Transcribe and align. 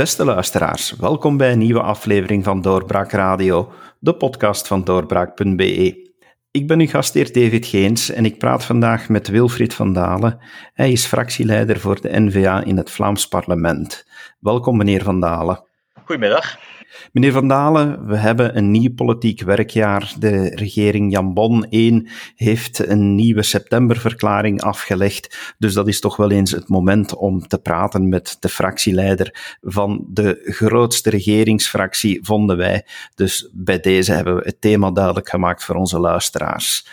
Beste 0.00 0.24
luisteraars, 0.24 0.96
welkom 0.96 1.36
bij 1.36 1.52
een 1.52 1.58
nieuwe 1.58 1.82
aflevering 1.82 2.44
van 2.44 2.60
Doorbraak 2.60 3.12
Radio, 3.12 3.72
de 3.98 4.14
podcast 4.14 4.66
van 4.66 4.84
doorbraak.be. 4.84 6.10
Ik 6.50 6.66
ben 6.66 6.80
uw 6.80 6.86
gastheer 6.86 7.32
David 7.32 7.66
Geens 7.66 8.10
en 8.10 8.24
ik 8.24 8.38
praat 8.38 8.64
vandaag 8.64 9.08
met 9.08 9.28
Wilfried 9.28 9.74
van 9.74 9.92
Dalen. 9.92 10.38
Hij 10.74 10.92
is 10.92 11.06
fractieleider 11.06 11.80
voor 11.80 12.00
de 12.00 12.20
NVA 12.20 12.64
in 12.64 12.76
het 12.76 12.90
Vlaams 12.90 13.28
parlement. 13.28 14.06
Welkom, 14.38 14.76
meneer 14.76 15.02
Van 15.02 15.20
Dalen. 15.20 15.64
Goedemiddag. 16.04 16.58
Meneer 17.12 17.32
Van 17.32 17.48
Dalen, 17.48 18.06
we 18.06 18.16
hebben 18.16 18.56
een 18.56 18.70
nieuw 18.70 18.94
politiek 18.94 19.42
werkjaar. 19.42 20.14
De 20.18 20.54
regering 20.54 21.12
Jan 21.12 21.34
Bon 21.34 21.66
1 21.68 22.08
heeft 22.36 22.88
een 22.88 23.14
nieuwe 23.14 23.42
septemberverklaring 23.42 24.60
afgelegd. 24.60 25.54
Dus 25.58 25.74
dat 25.74 25.88
is 25.88 26.00
toch 26.00 26.16
wel 26.16 26.30
eens 26.30 26.50
het 26.50 26.68
moment 26.68 27.14
om 27.14 27.46
te 27.46 27.58
praten 27.58 28.08
met 28.08 28.36
de 28.40 28.48
fractieleider 28.48 29.56
van 29.60 30.04
de 30.08 30.40
grootste 30.44 31.10
regeringsfractie, 31.10 32.18
vonden 32.22 32.56
wij. 32.56 32.86
Dus 33.14 33.50
bij 33.52 33.80
deze 33.80 34.12
hebben 34.12 34.36
we 34.36 34.42
het 34.44 34.60
thema 34.60 34.90
duidelijk 34.90 35.28
gemaakt 35.28 35.64
voor 35.64 35.74
onze 35.74 35.98
luisteraars. 35.98 36.86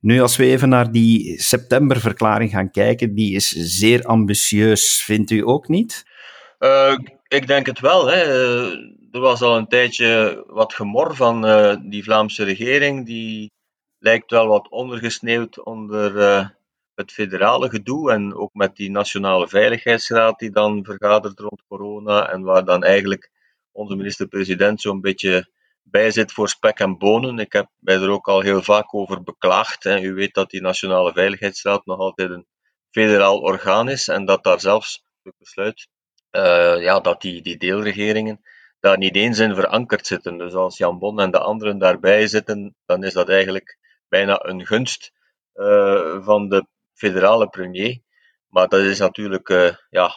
Nu, 0.00 0.20
als 0.20 0.36
we 0.36 0.44
even 0.44 0.68
naar 0.68 0.92
die 0.92 1.40
septemberverklaring 1.40 2.50
gaan 2.50 2.70
kijken, 2.70 3.14
die 3.14 3.34
is 3.34 3.48
zeer 3.50 4.02
ambitieus, 4.02 5.02
vindt 5.02 5.30
u 5.30 5.46
ook 5.46 5.68
niet? 5.68 6.04
Uh, 6.58 6.98
ik 7.28 7.46
denk 7.46 7.66
het 7.66 7.80
wel. 7.80 8.10
Hè. 8.10 8.22
Er 9.10 9.20
was 9.20 9.42
al 9.42 9.56
een 9.56 9.68
tijdje 9.68 10.42
wat 10.46 10.74
gemor 10.74 11.16
van 11.16 11.46
uh, 11.46 11.76
die 11.82 12.02
Vlaamse 12.02 12.44
regering. 12.44 13.06
Die 13.06 13.52
lijkt 13.98 14.30
wel 14.30 14.46
wat 14.46 14.68
ondergesneeuwd 14.68 15.62
onder 15.62 16.16
uh, 16.16 16.48
het 16.94 17.12
federale 17.12 17.68
gedoe. 17.68 18.12
En 18.12 18.34
ook 18.34 18.54
met 18.54 18.76
die 18.76 18.90
Nationale 18.90 19.48
Veiligheidsraad 19.48 20.38
die 20.38 20.50
dan 20.50 20.84
vergadert 20.84 21.38
rond 21.38 21.62
corona. 21.68 22.30
En 22.30 22.42
waar 22.42 22.64
dan 22.64 22.84
eigenlijk 22.84 23.30
onze 23.72 23.96
minister-president 23.96 24.80
zo'n 24.80 25.00
beetje 25.00 25.50
bij 25.82 26.10
zit 26.10 26.32
voor 26.32 26.48
spek 26.48 26.78
en 26.78 26.98
bonen. 26.98 27.38
Ik 27.38 27.52
heb 27.52 27.68
mij 27.78 27.94
er 27.94 28.10
ook 28.10 28.28
al 28.28 28.40
heel 28.40 28.62
vaak 28.62 28.94
over 28.94 29.22
beklaagd. 29.22 29.84
Hè. 29.84 30.00
U 30.00 30.14
weet 30.14 30.34
dat 30.34 30.50
die 30.50 30.60
Nationale 30.60 31.12
Veiligheidsraad 31.12 31.86
nog 31.86 31.98
altijd 31.98 32.30
een 32.30 32.46
federaal 32.90 33.38
orgaan 33.38 33.88
is. 33.88 34.08
En 34.08 34.24
dat 34.24 34.44
daar 34.44 34.60
zelfs 34.60 35.04
het 35.22 35.34
besluit 35.38 35.88
uh, 36.30 36.82
ja, 36.82 37.00
dat 37.00 37.22
die, 37.22 37.42
die 37.42 37.56
deelregeringen 37.56 38.40
daar 38.80 38.98
niet 38.98 39.16
eens 39.16 39.38
in 39.38 39.54
verankerd 39.54 40.06
zitten. 40.06 40.38
Dus 40.38 40.54
als 40.54 40.78
Jan 40.78 40.98
Bon 40.98 41.20
en 41.20 41.30
de 41.30 41.38
anderen 41.38 41.78
daarbij 41.78 42.26
zitten, 42.26 42.74
dan 42.86 43.04
is 43.04 43.12
dat 43.12 43.28
eigenlijk 43.28 43.78
bijna 44.08 44.44
een 44.44 44.66
gunst 44.66 45.12
uh, 45.54 46.24
van 46.24 46.48
de 46.48 46.66
federale 46.94 47.48
premier. 47.48 47.98
Maar 48.48 48.68
dat 48.68 48.80
is 48.80 48.98
natuurlijk 48.98 49.48
uh, 49.48 49.74
ja, 49.90 50.10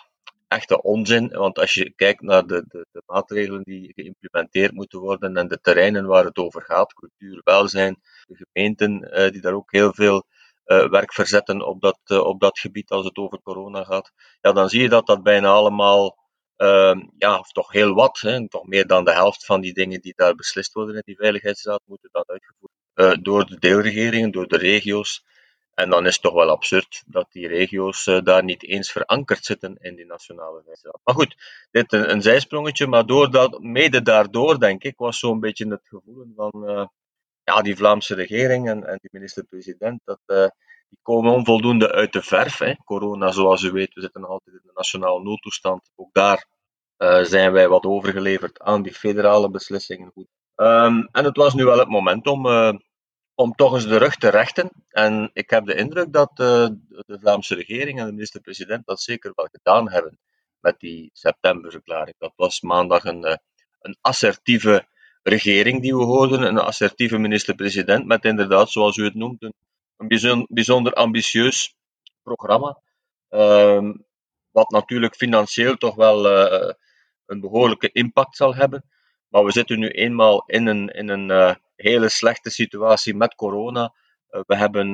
echte 0.48 0.82
onzin, 0.82 1.30
want 1.30 1.60
als 1.60 1.74
je 1.74 1.94
kijkt 1.96 2.22
naar 2.22 2.48
de, 2.48 2.64
de, 2.68 2.86
de, 2.92 3.04
maatregelen 3.06 3.64
die 3.64 3.94
geïmplementeerd 3.96 4.72
moeten 4.72 5.00
worden 5.00 5.38
en 5.38 5.48
de 5.48 5.60
terreinen 5.62 6.06
waar 6.06 6.26
het 6.26 6.38
over 6.38 6.62
gaat, 6.62 6.94
cultuur, 6.94 7.42
welzijn, 7.44 8.02
de 8.28 8.46
gemeenten 8.46 9.20
uh, 9.20 9.32
die 9.32 9.42
daar 9.42 9.54
ook 9.54 9.72
heel 9.72 9.94
veel 9.94 10.24
werk 10.66 11.14
verzetten 11.14 11.68
op 11.68 11.82
dat, 11.82 12.00
op 12.24 12.40
dat 12.40 12.60
gebied 12.60 12.90
als 12.90 13.06
het 13.06 13.18
over 13.18 13.42
corona 13.42 13.84
gaat, 13.84 14.12
ja, 14.42 14.52
dan 14.52 14.70
zie 14.70 14.82
je 14.82 14.90
dat 14.90 15.08
dat 15.08 15.24
bijna 15.24 15.52
allemaal, 15.52 16.18
uh, 16.64 17.04
ja, 17.18 17.40
of 17.40 17.52
toch 17.52 17.72
heel 17.72 17.94
wat, 17.94 18.20
hè, 18.20 18.50
toch 18.50 18.68
meer 18.68 18.88
dan 18.88 19.06
de 19.06 19.14
helft 19.14 19.46
van 19.46 19.62
die 19.62 19.74
dingen 19.74 20.02
die 20.02 20.14
daar 20.16 20.36
beslist 20.36 20.74
worden 20.74 20.96
in 20.96 21.02
die 21.06 21.16
Veiligheidsraad, 21.16 21.82
moeten 21.86 22.10
dan 22.12 22.24
uitgevoerd 22.28 22.72
uh, 22.96 23.14
door 23.22 23.46
de 23.46 23.60
deelregeringen, 23.60 24.32
door 24.32 24.48
de 24.48 24.58
regio's. 24.58 25.26
En 25.74 25.90
dan 25.90 26.06
is 26.06 26.14
het 26.14 26.22
toch 26.22 26.34
wel 26.34 26.50
absurd 26.50 27.04
dat 27.08 27.32
die 27.32 27.48
regio's 27.48 28.06
uh, 28.06 28.22
daar 28.24 28.44
niet 28.44 28.64
eens 28.64 28.92
verankerd 28.92 29.46
zitten 29.46 29.78
in 29.82 29.96
die 29.96 30.06
nationale 30.06 30.52
veiligheidsraad. 30.52 31.00
Maar 31.04 31.16
goed, 31.16 31.36
dit 31.72 31.94
een, 31.94 32.12
een 32.12 32.22
zijsprongetje, 32.22 32.88
maar 32.88 33.06
doordat, 33.06 33.60
mede 33.60 34.02
daardoor, 34.02 34.60
denk 34.60 34.84
ik, 34.84 34.98
was 34.98 35.20
zo'n 35.20 35.40
beetje 35.40 35.68
het 35.68 35.88
gevoel 35.88 36.26
van 36.36 36.90
ja, 37.44 37.62
die 37.62 37.76
Vlaamse 37.76 38.16
regering 38.16 38.70
en, 38.70 38.88
en 38.88 38.98
die 39.02 39.10
minister-president, 39.12 40.02
dat, 40.04 40.52
die 40.94 41.02
komen 41.02 41.34
onvoldoende 41.34 41.92
uit 41.92 42.14
de 42.14 42.22
verf. 42.22 42.58
Hè. 42.58 42.74
Corona, 42.84 43.32
zoals 43.32 43.64
u 43.64 43.72
weet, 43.72 43.94
we 43.94 44.02
zitten 44.02 44.22
nog 44.22 44.30
altijd 44.30 44.56
in 44.56 44.62
de 44.64 44.72
nationale 44.74 45.24
noodtoestand. 45.24 45.92
Ook 45.96 46.14
daar 46.14 46.46
uh, 47.04 47.24
zijn 47.24 47.52
wij 47.52 47.68
wat 47.68 47.86
overgeleverd 47.86 48.60
aan 48.60 48.82
die 48.82 48.94
federale 48.94 49.50
beslissingen. 49.50 50.14
Um, 50.56 51.10
en 51.12 51.24
het 51.24 51.38
was 51.38 51.54
nu 51.54 51.66
wel 51.66 51.80
het 51.80 51.90
moment 51.90 52.28
om, 52.28 52.46
uh, 52.46 52.74
om 53.36 53.56
toch 53.56 53.74
eens 53.74 53.88
de 53.88 53.98
rug 53.98 54.16
te 54.16 54.30
rechten. 54.30 54.70
En 54.90 55.30
ik 55.34 55.50
heb 55.50 55.66
de 55.66 55.76
indruk 55.76 56.14
dat 56.14 56.38
de 56.38 56.78
Vlaamse 57.08 57.56
regering 57.56 58.00
en 58.00 58.06
de 58.06 58.12
minister-president 58.12 58.86
dat 58.86 59.02
zeker 59.02 59.32
wel 59.36 59.48
gedaan 59.52 59.92
hebben 59.92 60.20
met 60.60 60.80
die 60.80 61.10
septemberverklaring. 61.14 62.16
Dat 62.18 62.34
was 62.36 62.62
maandag 62.62 63.04
een, 63.04 63.40
een 63.80 63.98
assertieve 64.02 64.88
regering 65.24 65.82
die 65.82 65.96
we 65.96 66.04
hoorden, 66.04 66.42
een 66.42 66.60
assertieve 66.60 67.18
minister-president 67.18 68.06
met 68.06 68.26
inderdaad, 68.26 68.70
zoals 68.70 68.98
u 68.98 69.04
het 69.04 69.16
noemt, 69.16 69.52
een, 69.98 70.46
bijzonder 70.50 70.94
ambitieus 70.94 71.76
programma. 72.24 72.82
Uh, 73.30 73.90
wat 74.52 74.70
natuurlijk 74.70 75.16
financieel 75.16 75.76
toch 75.76 75.96
wel 75.96 76.26
een 77.34 77.40
behoorlijke 77.40 77.90
impact 77.92 78.36
zal 78.36 78.56
hebben. 78.56 78.86
Maar 79.28 79.44
we 79.44 79.52
zitten 79.52 79.80
nu 79.80 79.88
eenmaal 79.88 80.44
in 80.46 80.66
een, 80.66 80.90
in 80.90 81.10
een 81.10 81.30
uh, 81.30 81.56
hele 81.76 82.10
slechte 82.10 82.50
situatie 82.50 83.16
met 83.16 83.36
corona. 83.36 83.94
Uh, 84.32 84.42
we 84.46 84.56
hebben 84.56 84.92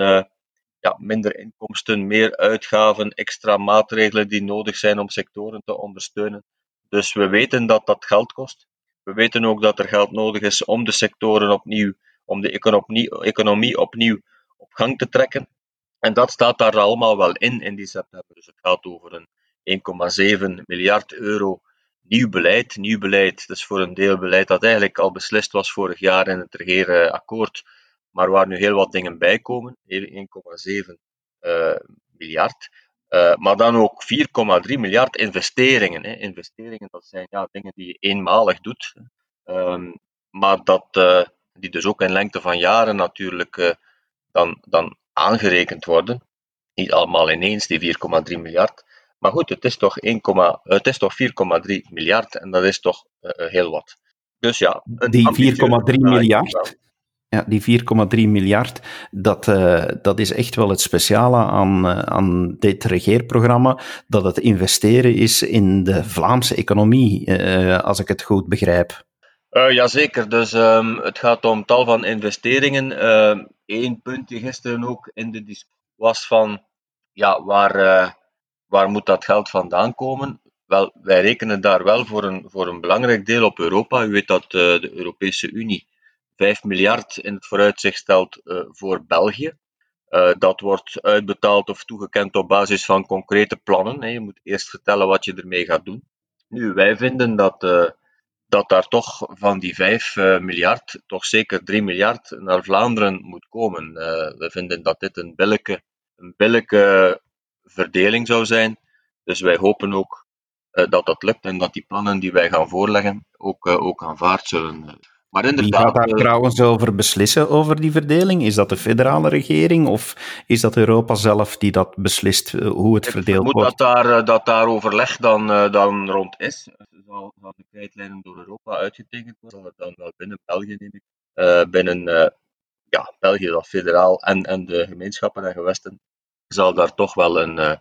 ja, 0.80 0.96
minder 0.98 1.38
inkomsten, 1.38 2.08
meer 2.08 2.38
uitgaven, 2.38 3.10
extra 3.10 3.58
maatregelen 3.58 4.28
die 4.28 4.44
nodig 4.44 4.76
zijn 4.76 5.00
om 5.00 5.10
sectoren 5.10 5.62
te 5.66 5.78
ondersteunen. 5.78 6.44
Dus 6.90 7.14
we 7.14 7.28
weten 7.28 7.66
dat 7.66 7.86
dat 7.86 8.06
geld 8.06 8.32
kost. 8.32 8.68
We 9.04 9.14
weten 9.14 9.46
ook 9.46 9.62
dat 9.62 9.80
er 9.80 9.88
geld 9.88 10.12
nodig 10.12 10.42
is 10.42 10.66
om 10.66 10.84
de 10.84 10.92
sectoren 10.92 11.52
opnieuw, 11.52 11.94
om 12.26 12.42
de 12.42 12.52
economie, 12.52 13.20
economie 13.22 13.78
opnieuw 13.78 14.20
op 14.58 14.74
gang 14.74 14.98
te 14.98 15.10
trekken. 15.10 15.48
En 16.00 16.14
dat 16.14 16.32
staat 16.32 16.58
daar 16.58 16.80
allemaal 16.80 17.18
wel 17.18 17.32
in, 17.32 17.62
in 17.62 17.76
die 17.76 17.88
september. 17.88 18.36
Dus 18.36 18.46
het 18.46 18.60
gaat 18.62 18.86
over 18.86 19.14
een 19.14 19.28
1,7 20.60 20.64
miljard 20.66 21.14
euro 21.14 21.62
nieuw 22.09 22.30
beleid. 22.30 22.75
Nieuw 22.75 23.00
beleid, 23.00 23.47
dus 23.47 23.66
voor 23.66 23.80
een 23.80 23.94
deel 23.94 24.18
beleid 24.18 24.47
dat 24.47 24.64
eigenlijk 24.64 24.97
al 24.97 25.12
beslist 25.12 25.52
was 25.52 25.72
vorig 25.72 26.00
jaar 26.00 26.28
in 26.28 26.40
het 26.40 26.56
regeerakkoord, 26.56 27.64
maar 28.09 28.30
waar 28.30 28.47
nu 28.47 28.58
heel 28.58 28.75
wat 28.75 28.92
dingen 28.92 29.18
bij 29.18 29.40
komen. 29.40 29.78
1,7 29.88 30.96
uh, 31.42 31.75
miljard. 32.18 32.69
Uh, 33.09 33.36
maar 33.36 33.56
dan 33.56 33.75
ook 33.75 34.03
4,3 34.68 34.80
miljard 34.80 35.16
investeringen. 35.16 36.03
Hè. 36.03 36.16
Investeringen, 36.16 36.88
dat 36.92 37.06
zijn 37.06 37.28
ja, 37.30 37.48
dingen 37.52 37.72
die 37.75 37.88
je 37.88 37.98
eenmalig 38.00 38.59
doet. 38.59 38.94
Um, 39.46 40.00
maar 40.30 40.64
dat, 40.64 40.88
uh, 40.92 41.22
die 41.53 41.69
dus 41.69 41.86
ook 41.86 42.02
in 42.02 42.12
lengte 42.12 42.42
van 42.42 42.58
jaren 42.58 42.96
natuurlijk 42.96 43.78
dan, 44.31 44.58
dan 44.62 44.98
aangerekend 45.14 45.86
worden. 45.86 46.22
Niet 46.74 46.92
allemaal 46.92 47.31
ineens, 47.31 47.68
die 47.68 47.96
4,3 48.34 48.40
miljard. 48.40 48.84
Maar 49.19 49.31
goed, 49.31 49.50
het 49.50 49.66
is 49.66 49.78
toch, 49.78 49.97
1, 49.97 50.19
het 50.63 50.88
is 50.88 50.97
toch 50.97 51.13
4,3 51.13 51.28
miljard 51.90 52.35
en 52.35 52.52
dat 52.52 52.63
is 52.63 52.80
toch 52.80 53.03
heel 53.35 53.72
wat. 53.72 53.97
Dus 54.40 54.57
ja, 54.57 54.84
die 55.09 55.56
4,3 55.56 55.96
miljard, 55.97 56.78
ja, 57.30 57.44
die 57.47 57.62
4,3 57.62 58.28
miljard, 58.28 58.80
dat, 59.12 59.47
uh, 59.47 59.85
dat 60.02 60.19
is 60.19 60.31
echt 60.34 60.56
wel 60.56 60.69
het 60.69 60.81
speciale 60.81 61.38
aan, 61.38 61.85
uh, 61.85 62.00
aan 62.00 62.56
dit 62.59 62.84
regeerprogramma, 62.84 63.80
dat 64.07 64.24
het 64.24 64.38
investeren 64.38 65.16
is 65.16 65.41
in 65.41 65.84
de 65.84 66.03
Vlaamse 66.03 66.56
economie, 66.56 67.28
uh, 67.28 67.80
als 67.80 68.00
ik 68.00 68.07
het 68.07 68.22
goed 68.22 68.48
begrijp. 68.48 69.07
Jazeker, 69.50 70.30
dus 70.30 70.54
um, 70.54 70.98
het 70.98 71.19
gaat 71.19 71.45
om 71.45 71.65
tal 71.65 71.86
van 71.86 72.06
investeringen. 72.06 73.06
Eén 73.65 73.92
uh, 73.92 74.01
punt 74.04 74.27
die 74.27 74.39
gisteren 74.39 74.83
ook 74.83 75.12
in 75.13 75.31
de 75.31 75.44
discussie 75.44 75.77
was 75.95 76.27
van, 76.27 76.62
ja, 77.12 77.44
waar, 77.44 78.18
waar 78.69 78.89
moet 78.89 79.06
dat 79.06 79.25
geld 79.25 79.50
vandaan 79.50 79.95
komen? 79.95 80.42
Wel, 80.66 80.92
wij 81.01 81.21
rekenen 81.21 81.62
daar 81.62 81.83
wel 81.83 82.06
voor 82.06 82.24
een, 82.24 82.45
voor 82.48 82.68
een 82.68 82.81
belangrijk 82.81 83.25
deel 83.25 83.45
op 83.45 83.60
Europa. 83.60 84.04
U 84.04 84.12
weet 84.12 84.27
dat 84.27 84.51
de 84.51 84.92
Europese 84.94 85.51
Unie 85.51 85.88
5 86.36 86.63
miljard 86.63 87.18
in 87.18 87.33
het 87.33 87.45
vooruitzicht 87.45 87.98
stelt 87.98 88.42
uh, 88.44 88.62
voor 88.68 89.06
België. 89.06 89.54
Uh, 90.10 90.31
dat 90.38 90.60
wordt 90.60 91.01
uitbetaald 91.01 91.69
of 91.69 91.83
toegekend 91.83 92.36
op 92.36 92.48
basis 92.48 92.86
van 92.86 93.06
concrete 93.06 93.57
plannen. 93.57 94.01
Hè. 94.01 94.07
Je 94.07 94.19
moet 94.19 94.39
eerst 94.44 94.69
vertellen 94.69 95.07
wat 95.07 95.25
je 95.25 95.33
ermee 95.33 95.65
gaat 95.65 95.86
doen. 95.86 96.04
Nu, 96.48 96.74
wij 96.74 96.98
vinden 96.98 97.36
dat, 97.36 97.62
dat 98.48 98.69
daar 98.69 98.88
toch 98.88 99.27
van 99.30 99.60
die 99.60 99.75
5 99.75 100.15
miljard, 100.15 101.01
toch 101.07 101.25
zeker 101.25 101.63
3 101.63 101.83
miljard 101.83 102.31
naar 102.39 102.63
Vlaanderen 102.63 103.22
moet 103.22 103.48
komen. 103.50 103.94
we 104.38 104.50
vinden 104.51 104.83
dat 104.83 105.00
dit 105.00 105.18
een 105.18 105.36
billijke, 105.36 105.81
een 106.15 106.33
billijke 106.38 107.22
verdeling 107.69 108.27
zou 108.27 108.45
zijn. 108.45 108.77
Dus 109.24 109.42
wij 109.42 109.56
hopen 109.56 109.94
ook 109.94 110.27
dat 110.71 111.06
dat 111.06 111.24
lukt 111.24 111.45
en 111.45 111.57
dat 111.57 111.74
die 111.74 111.86
plannen 111.88 112.19
die 112.19 112.31
wij 112.31 112.50
gaan 112.50 112.69
voorleggen 112.69 113.25
ook, 113.38 113.68
ook 113.68 114.04
aanvaard 114.04 114.48
zullen 114.48 115.00
maar 115.30 115.45
inderdaad, 115.45 115.83
Wie 115.83 115.92
gaat 115.92 116.07
daar 116.07 116.18
trouwens 116.18 116.62
over 116.62 116.95
beslissen, 116.95 117.50
over 117.50 117.81
die 117.81 117.92
verdeling? 117.92 118.44
Is 118.44 118.56
dat 118.56 118.69
de 118.69 118.77
federale 118.77 119.30
regering 119.30 119.88
of 119.88 120.16
is 120.48 120.62
dat 120.62 120.77
Europa 120.77 121.16
zelf 121.16 121.57
die 121.57 121.71
dat 121.71 121.95
beslist, 121.95 122.51
hoe 122.51 122.95
het 122.95 123.07
verdeeld 123.07 123.51
wordt? 123.51 123.72
Ik 123.72 123.77
dat 123.77 123.95
daar, 123.95 124.25
dat 124.25 124.45
daar 124.45 124.68
overleg 124.68 125.18
dan, 125.18 125.48
dan 125.72 126.10
rond 126.10 126.36
is. 126.39 126.68
Zal, 127.07 127.33
zal 127.42 127.54
de 127.56 127.65
krijtlijnen 127.72 128.19
door 128.22 128.38
Europa 128.38 128.77
uitgetekend 128.77 129.36
worden. 129.39 129.60
Zal 129.60 129.68
het 129.68 129.77
dan 129.77 129.94
wel 129.95 130.13
binnen 130.18 130.39
België, 130.45 130.75
neem 130.77 130.92
ik. 130.92 131.01
Uh, 131.36 131.63
binnen 131.69 132.07
uh, 132.07 132.27
ja, 132.89 133.13
België, 133.19 133.45
dat 133.45 133.68
federaal, 133.68 134.22
en, 134.22 134.44
en 134.44 134.65
de 134.65 134.86
gemeenschappen 134.88 135.45
en 135.45 135.54
gewesten, 135.54 136.00
zal 136.54 136.74
daar 136.74 136.94
toch 136.96 137.13
wel 137.13 137.42
een, 137.42 137.57
uh, 137.57 137.75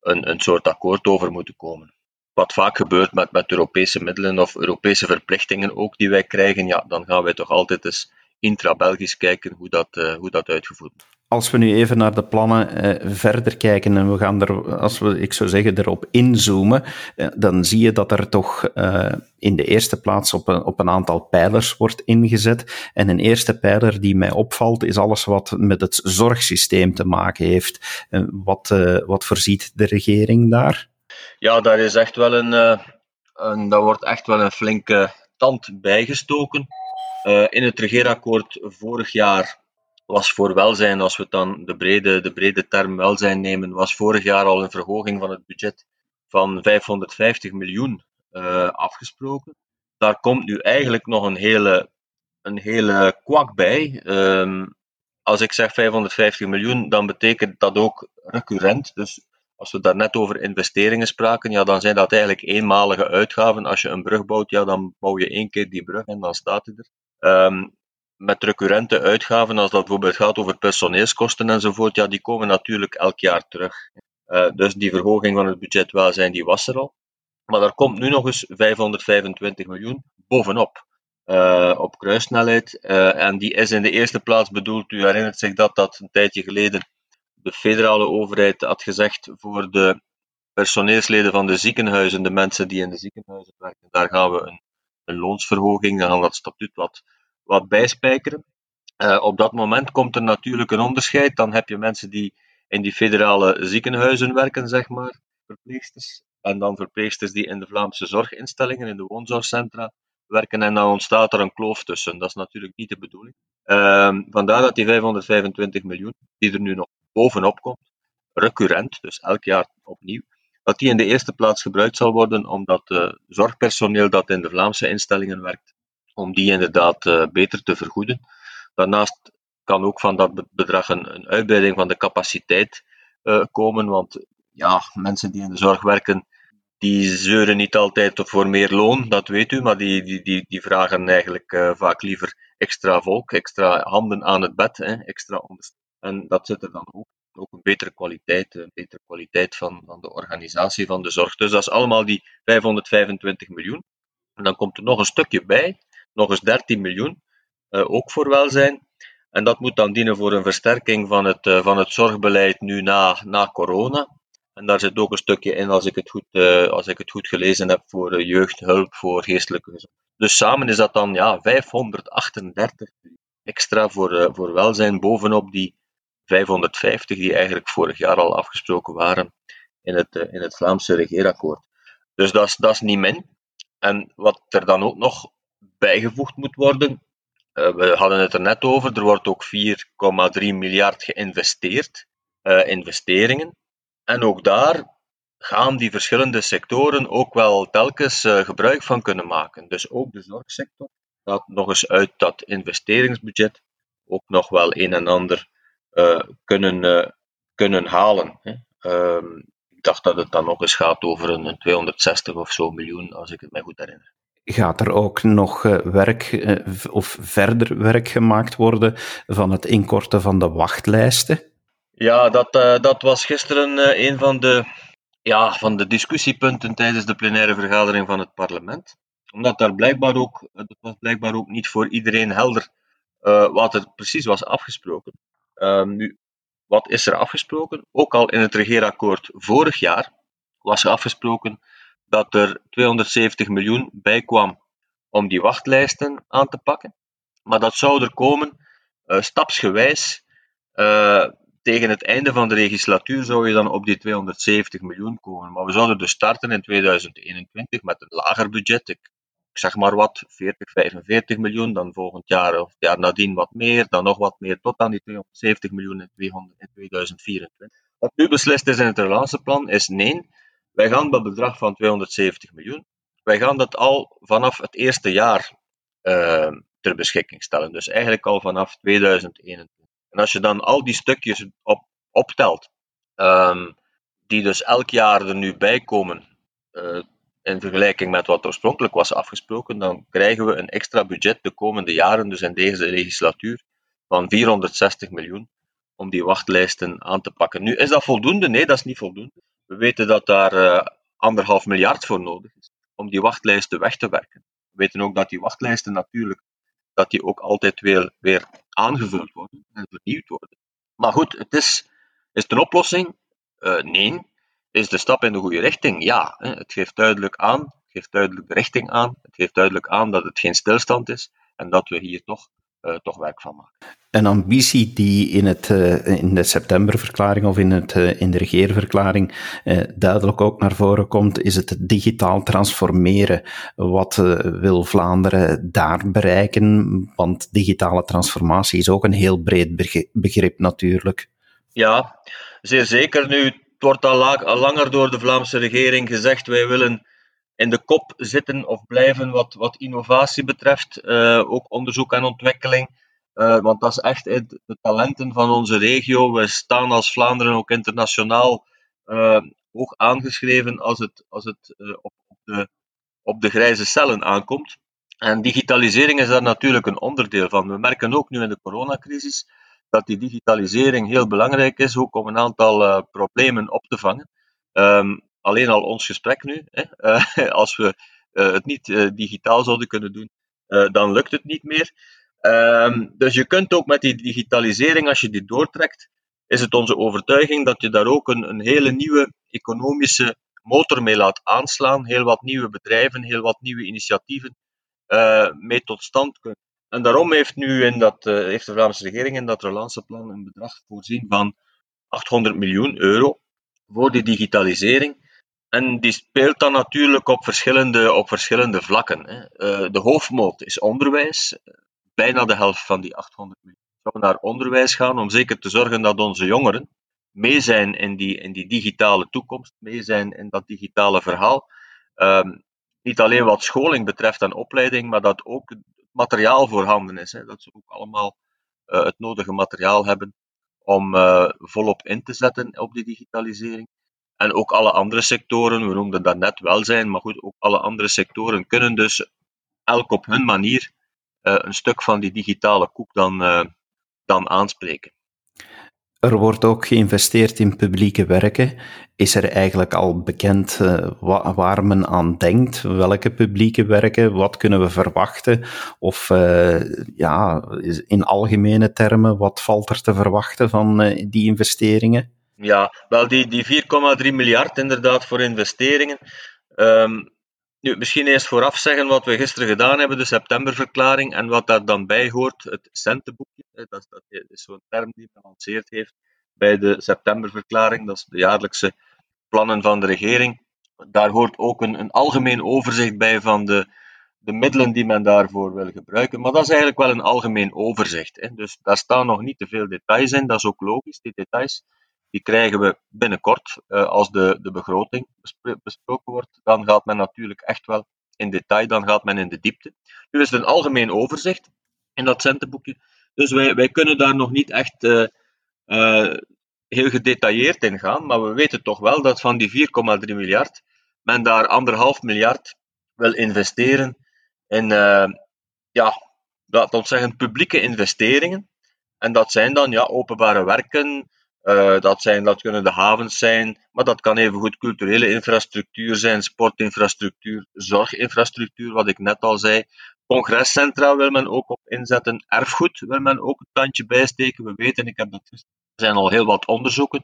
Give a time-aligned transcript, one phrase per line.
[0.00, 1.94] een, een soort akkoord over moeten komen.
[2.32, 6.84] Wat vaak gebeurt met, met Europese middelen of Europese verplichtingen ook die wij krijgen, ja,
[6.88, 11.15] dan gaan wij toch altijd eens intra-Belgisch kijken hoe dat, hoe dat uitgevoerd wordt.
[11.28, 14.98] Als we nu even naar de plannen eh, verder kijken en we gaan er, als
[14.98, 16.82] we, ik zou zeggen, erop inzoomen,
[17.16, 20.80] eh, dan zie je dat er toch eh, in de eerste plaats op een, op
[20.80, 22.90] een aantal pijlers wordt ingezet.
[22.94, 27.46] En een eerste pijler die mij opvalt, is alles wat met het zorgsysteem te maken
[27.46, 28.06] heeft.
[28.44, 28.74] wat,
[29.06, 30.88] wat voorziet de regering daar?
[31.38, 32.78] Ja, daar is echt wel een,
[33.34, 36.66] een daar wordt echt wel een flinke tand bijgestoken.
[37.48, 39.64] in het regeerakkoord vorig jaar
[40.06, 44.22] was voor welzijn, als we dan de brede, de brede term welzijn nemen, was vorig
[44.22, 45.86] jaar al een verhoging van het budget
[46.28, 49.56] van 550 miljoen uh, afgesproken.
[49.98, 51.90] Daar komt nu eigenlijk nog een hele,
[52.42, 54.02] een hele kwak bij.
[54.04, 54.76] Um,
[55.22, 58.94] als ik zeg 550 miljoen, dan betekent dat ook recurrent.
[58.94, 59.26] Dus
[59.56, 63.66] als we daar net over investeringen spraken, ja, dan zijn dat eigenlijk eenmalige uitgaven.
[63.66, 66.34] Als je een brug bouwt, ja, dan bouw je één keer die brug en dan
[66.34, 66.88] staat hij er.
[67.46, 67.74] Um,
[68.16, 73.18] met recurrente uitgaven, als dat bijvoorbeeld gaat over personeelskosten enzovoort, ja, die komen natuurlijk elk
[73.20, 73.74] jaar terug.
[74.26, 76.94] Uh, dus die verhoging van het budget welzijn, die was er al.
[77.44, 80.84] Maar daar komt nu nog eens 525 miljoen bovenop.
[81.26, 82.78] Uh, op kruissnelheid.
[82.82, 86.10] Uh, en die is in de eerste plaats bedoeld, u herinnert zich dat dat een
[86.10, 86.80] tijdje geleden
[87.34, 90.00] de federale overheid had gezegd voor de
[90.52, 94.60] personeelsleden van de ziekenhuizen, de mensen die in de ziekenhuizen werken, daar gaan we een,
[95.04, 97.02] een loonsverhoging, dan gaan we dat statuut wat
[97.46, 98.44] wat bijspijkeren.
[99.02, 101.36] Uh, op dat moment komt er natuurlijk een onderscheid.
[101.36, 102.34] Dan heb je mensen die
[102.68, 106.22] in die federale ziekenhuizen werken, zeg maar, verpleegsters.
[106.40, 109.92] En dan verpleegsters die in de Vlaamse zorginstellingen, in de woonzorgcentra
[110.26, 110.62] werken.
[110.62, 112.18] En dan ontstaat er een kloof tussen.
[112.18, 113.34] Dat is natuurlijk niet de bedoeling.
[113.64, 117.92] Uh, vandaar dat die 525 miljoen, die er nu nog bovenop komt,
[118.32, 120.22] recurrent, dus elk jaar opnieuw,
[120.62, 124.50] dat die in de eerste plaats gebruikt zal worden omdat uh, zorgpersoneel dat in de
[124.50, 125.74] Vlaamse instellingen werkt,
[126.16, 128.20] om die inderdaad uh, beter te vergoeden.
[128.74, 129.32] Daarnaast
[129.64, 132.84] kan ook van dat bedrag een, een uitbreiding van de capaciteit
[133.22, 136.26] uh, komen, want ja, mensen die in de zorg werken,
[136.78, 140.60] die zeuren niet altijd voor meer loon, dat weet u, maar die, die, die, die
[140.60, 145.42] vragen eigenlijk uh, vaak liever extra volk, extra handen aan het bed, hè, extra.
[146.00, 147.06] En dat zit er dan ook.
[147.38, 151.34] Ook een betere kwaliteit, een betere kwaliteit van, van de organisatie van de zorg.
[151.34, 153.84] Dus dat is allemaal die 525 miljoen.
[154.34, 155.78] En dan komt er nog een stukje bij,
[156.16, 157.22] nog eens 13 miljoen,
[157.70, 158.86] uh, ook voor welzijn.
[159.30, 162.82] En dat moet dan dienen voor een versterking van het, uh, van het zorgbeleid nu
[162.82, 164.08] na, na corona.
[164.52, 167.10] En daar zit ook een stukje in, als ik het goed, uh, als ik het
[167.10, 170.04] goed gelezen heb, voor jeugdhulp, voor geestelijke gezondheid.
[170.16, 172.88] Dus samen is dat dan ja, 538
[173.42, 175.74] extra voor, voor welzijn, bovenop die
[176.24, 179.32] 550 die eigenlijk vorig jaar al afgesproken waren
[179.82, 181.60] in het, in het Vlaamse regeerakkoord.
[182.14, 183.26] Dus dat is, dat is niet min.
[183.78, 185.30] En wat er dan ook nog
[185.78, 187.02] bijgevoegd moet worden.
[187.54, 189.50] Uh, we hadden het er net over, er wordt ook 4,3
[190.40, 192.06] miljard geïnvesteerd,
[192.42, 193.56] uh, investeringen.
[194.04, 194.94] En ook daar
[195.38, 199.68] gaan die verschillende sectoren ook wel telkens uh, gebruik van kunnen maken.
[199.68, 200.88] Dus ook de zorgsector
[201.24, 203.62] gaat nog eens uit dat investeringsbudget
[204.06, 205.48] ook nog wel een en ander
[206.44, 207.14] kunnen,
[207.54, 208.38] kunnen halen.
[208.42, 208.54] Hè.
[208.78, 209.36] Ehm,
[209.68, 213.30] ik dacht dat het dan nog eens gaat over een 260 of zo miljoen, als
[213.30, 214.15] ik het mij goed herinner
[214.52, 218.94] gaat er ook nog eh, werk eh, of verder werk gemaakt worden
[219.26, 221.42] van het inkorten van de wachtlijsten?
[221.90, 224.64] Ja, dat, uh, dat was gisteren een van de,
[225.22, 228.96] ja, van de discussiepunten tijdens de plenaire vergadering van het parlement.
[229.32, 232.68] Omdat daar blijkbaar ook, het was blijkbaar ook niet voor iedereen helder
[233.22, 235.12] uh, wat er precies was afgesproken.
[235.54, 236.18] Ehm, nu,
[236.66, 237.86] wat is er afgesproken?
[237.92, 240.12] Ook al in het regeerakkoord vorig jaar
[240.58, 241.60] was er afgesproken
[242.08, 244.60] dat er 270 miljoen bij kwam
[245.10, 246.94] om die wachtlijsten aan te pakken.
[247.42, 248.56] Maar dat zou er komen
[249.06, 250.24] uh, stapsgewijs.
[250.74, 251.24] Uh,
[251.62, 255.52] tegen het einde van de legislatuur zou je dan op die 270 miljoen komen.
[255.52, 258.88] Maar we zouden dus starten in 2021 met een lager budget.
[258.88, 259.10] Ik,
[259.52, 261.72] zeg maar wat, 40, 45 miljoen.
[261.72, 263.86] Dan volgend jaar of het jaar nadien wat meer.
[263.88, 267.68] Dan nog wat meer tot aan die 270 miljoen in, 200, in 2024.
[267.98, 270.28] Wat nu beslist is in het relanceplan is nee.
[270.76, 272.86] Wij gaan dat bedrag van 270 miljoen,
[273.22, 275.52] wij gaan dat al vanaf het eerste jaar
[276.02, 277.72] uh, ter beschikking stellen.
[277.72, 279.86] Dus eigenlijk al vanaf 2021.
[280.10, 282.68] En als je dan al die stukjes op, optelt,
[283.14, 283.74] um,
[284.26, 286.38] die dus elk jaar er nu bij komen,
[286.72, 287.02] uh,
[287.42, 291.92] in vergelijking met wat oorspronkelijk was afgesproken, dan krijgen we een extra budget de komende
[291.92, 293.62] jaren, dus in deze legislatuur,
[294.08, 295.48] van 460 miljoen
[295.94, 297.62] om die wachtlijsten aan te pakken.
[297.62, 298.48] Nu, is dat voldoende?
[298.48, 299.42] Nee, dat is niet voldoende.
[299.66, 304.08] We weten dat daar uh, anderhalf miljard voor nodig is om die wachtlijsten weg te
[304.08, 304.44] werken.
[304.70, 306.42] We weten ook dat die wachtlijsten natuurlijk
[306.94, 310.58] dat die ook altijd weer, weer aangevuld worden en vernieuwd worden.
[310.94, 311.88] Maar goed, het is,
[312.32, 313.16] is het een oplossing?
[313.58, 314.20] Uh, nee.
[314.70, 316.04] Is de stap in de goede richting?
[316.04, 316.34] Ja.
[316.38, 320.24] Het geeft duidelijk aan, het geeft duidelijk de richting aan, het geeft duidelijk aan dat
[320.24, 322.48] het geen stilstand is en dat we hier toch
[322.82, 323.96] uh, toch werk van maken.
[324.16, 328.38] Een ambitie die in, het, uh, in de septemberverklaring of in, het, uh, in de
[328.38, 329.32] regeerverklaring
[329.94, 333.42] duidelijk ook naar voren komt, is het digitaal transformeren.
[333.74, 337.12] Wat wil Vlaanderen daar bereiken?
[337.16, 339.76] Want digitale transformatie is ook een heel breed
[340.12, 341.28] begrip natuurlijk.
[341.72, 342.20] Ja,
[342.62, 343.28] zeer zeker.
[343.28, 347.06] Nu, wordt al, la al langer door de Vlaamse regering gezegd, wij willen
[347.56, 351.06] in de kop zitten of blijven wat, wat innovatie betreft,
[351.46, 353.04] ook onderzoek en ontwikkeling.
[353.36, 356.32] Uh, want dat is echt de talenten van onze regio.
[356.32, 358.66] We staan als Vlaanderen ook internationaal
[359.06, 359.40] uh,
[359.72, 362.68] hoog aangeschreven als het, als het op, op, de,
[363.22, 364.76] op de grijze cellen aankomt.
[365.18, 367.68] En digitalisering is daar natuurlijk een onderdeel van.
[367.68, 369.48] We merken ook nu in de coronacrisis
[369.90, 374.28] dat die digitalisering heel belangrijk is, ook om een aantal problemen op te vangen.
[374.72, 377.94] Um, alleen al ons gesprek nu, hè, als we
[378.30, 380.30] het niet digitaal zouden kunnen doen,
[380.92, 381.92] dan lukt het niet meer.
[382.46, 386.08] Um, dus je kunt ook met die digitalisering, als je die doortrekt,
[386.46, 391.16] is het onze overtuiging dat je daar ook een, een hele nieuwe economische motor mee
[391.16, 394.56] laat aanslaan, heel wat nieuwe bedrijven, heel wat nieuwe initiatieven
[395.58, 396.60] mee tot stand kunnen.
[396.88, 400.72] En daarom heeft nu in dat, heeft de Vlaamse regering in dat relanceplan een bedrag
[400.88, 401.54] voorzien van
[402.08, 403.38] 800 miljoen euro
[403.86, 405.24] voor die digitalisering.
[405.68, 409.28] En die speelt dan natuurlijk op verschillende, op verschillende vlakken.
[409.28, 409.40] Hè.
[409.40, 411.58] Uh, de hoofdmoot is onderwijs.
[412.16, 416.02] Bijna de helft van die 800 miljoen zou naar onderwijs gaan, om zeker te zorgen
[416.02, 416.88] dat onze jongeren
[417.30, 421.68] mee zijn in die, in die digitale toekomst, mee zijn in dat digitale verhaal.
[422.14, 422.64] Um,
[423.02, 425.78] niet alleen wat scholing betreft en opleiding, maar dat ook het
[426.12, 427.32] materiaal voorhanden is.
[427.32, 427.44] Hè.
[427.44, 428.36] Dat ze ook allemaal
[428.86, 430.34] uh, het nodige materiaal hebben
[430.78, 433.88] om uh, volop in te zetten op die digitalisering.
[434.36, 438.08] En ook alle andere sectoren, we noemden dat net welzijn, maar goed, ook alle andere
[438.08, 439.30] sectoren kunnen dus
[439.84, 440.92] elk op hun manier
[441.46, 443.64] een stuk van die digitale koek dan, uh,
[444.24, 445.12] dan aanspreken.
[446.20, 448.74] Er wordt ook geïnvesteerd in publieke werken.
[449.16, 451.10] Is er eigenlijk al bekend uh,
[451.54, 452.82] waar men aan denkt?
[452.82, 454.32] Welke publieke werken?
[454.32, 455.64] Wat kunnen we verwachten?
[455.98, 456.28] Of
[457.16, 457.64] ja,
[458.06, 460.98] in algemene termen, wat valt er te verwachten van
[461.28, 462.32] die investeringen?
[462.56, 466.18] Ja, wel die, die 4,3 miljard inderdaad voor investeringen.
[466.76, 467.35] Um,
[467.80, 471.84] nu, misschien eerst vooraf zeggen wat we gisteren gedaan hebben, de septemberverklaring, en wat daar
[471.84, 473.64] dan bij hoort, het centenboekje.
[473.72, 476.14] Dat, dat is zo'n term die gelanceerd heeft
[476.52, 478.06] bij de septemberverklaring.
[478.06, 478.92] Dat is de jaarlijkse
[479.48, 480.64] plannen van de regering.
[481.10, 483.86] Daar hoort ook een, een algemeen overzicht bij van de,
[484.38, 486.40] de middelen die men daarvoor wil gebruiken.
[486.40, 488.36] Maar dat is eigenlijk wel een algemeen overzicht.
[488.40, 488.48] Hè.
[488.54, 491.82] Dus daar staan nog niet te veel details in, dat is ook logisch, die details
[492.36, 493.76] die krijgen we binnenkort.
[493.88, 495.26] Uh, als de, de begroting
[495.82, 499.60] besproken wordt, dan gaat men natuurlijk echt wel in detail, dan gaat men in de
[499.60, 499.94] diepte.
[500.30, 501.70] Nu is het een algemeen overzicht
[502.14, 502.96] in dat centenboekje.
[503.34, 505.26] Dus wij, wij kunnen daar nog niet echt uh,
[505.86, 506.34] uh,
[506.88, 510.82] heel gedetailleerd in gaan, maar we weten toch wel dat van die 4,3 miljard
[511.22, 512.76] men daar anderhalf miljard
[513.14, 514.16] wil investeren
[514.66, 514.88] in,
[515.90, 516.12] ja,
[516.66, 518.70] laten we zeggen, publieke investeringen.
[519.18, 521.28] En dat zijn dan ja, openbare werken,
[521.66, 526.42] uh, dat, zijn, dat kunnen de havens zijn, maar dat kan evengoed culturele infrastructuur zijn,
[526.42, 529.84] sportinfrastructuur, zorginfrastructuur, wat ik net al zei.
[530.26, 534.64] Congrescentra wil men ook op inzetten, erfgoed wil men ook een tandje bijsteken.
[534.64, 535.62] We weten, ik heb dat er
[535.96, 537.22] zijn al heel wat onderzoeken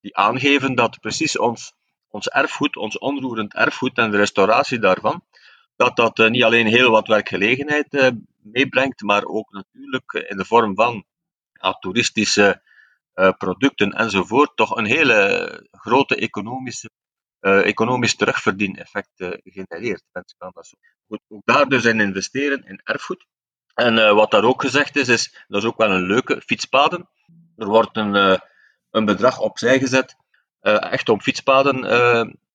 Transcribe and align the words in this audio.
die 0.00 0.16
aangeven 0.16 0.74
dat 0.74 1.00
precies 1.00 1.38
ons, 1.38 1.72
ons 2.08 2.28
erfgoed, 2.28 2.76
ons 2.76 2.98
onroerend 2.98 3.54
erfgoed 3.54 3.98
en 3.98 4.10
de 4.10 4.16
restauratie 4.16 4.78
daarvan, 4.78 5.24
dat 5.76 5.96
dat 5.96 6.18
uh, 6.18 6.28
niet 6.28 6.42
alleen 6.42 6.66
heel 6.66 6.90
wat 6.90 7.06
werkgelegenheid 7.06 7.94
uh, 7.94 8.08
meebrengt, 8.42 9.02
maar 9.02 9.24
ook 9.24 9.52
natuurlijk 9.52 10.12
in 10.28 10.36
de 10.36 10.44
vorm 10.44 10.74
van 10.74 11.04
toeristische 11.80 12.62
producten 13.12 13.90
enzovoort, 13.92 14.56
toch 14.56 14.76
een 14.76 14.84
hele 14.84 15.68
grote 15.70 16.16
economische, 16.16 16.90
uh, 17.40 17.66
economisch 17.66 18.16
terugverdieneffect 18.16 19.10
uh, 19.16 19.30
genereert. 19.44 20.02
Mensen 20.12 20.38
kan 20.38 20.50
dat 20.54 20.66
zo 20.66 20.76
ook 21.28 21.42
daar 21.44 21.68
dus 21.68 21.84
in 21.84 22.00
investeren, 22.00 22.64
in 22.64 22.80
erfgoed. 22.84 23.26
En 23.74 24.14
wat 24.14 24.30
daar 24.30 24.44
ook 24.44 24.60
gezegd 24.60 24.96
is, 24.96 25.08
is, 25.08 25.44
dat 25.48 25.62
is 25.62 25.68
ook 25.68 25.76
wel 25.76 25.90
een 25.90 26.06
leuke, 26.06 26.42
fietspaden. 26.46 27.08
Er 27.56 27.66
wordt 27.66 27.96
een, 27.96 28.40
een 28.90 29.04
bedrag 29.04 29.40
opzij 29.40 29.78
gezet, 29.78 30.16
echt 30.60 31.08
om 31.08 31.20
fietspaden 31.20 31.84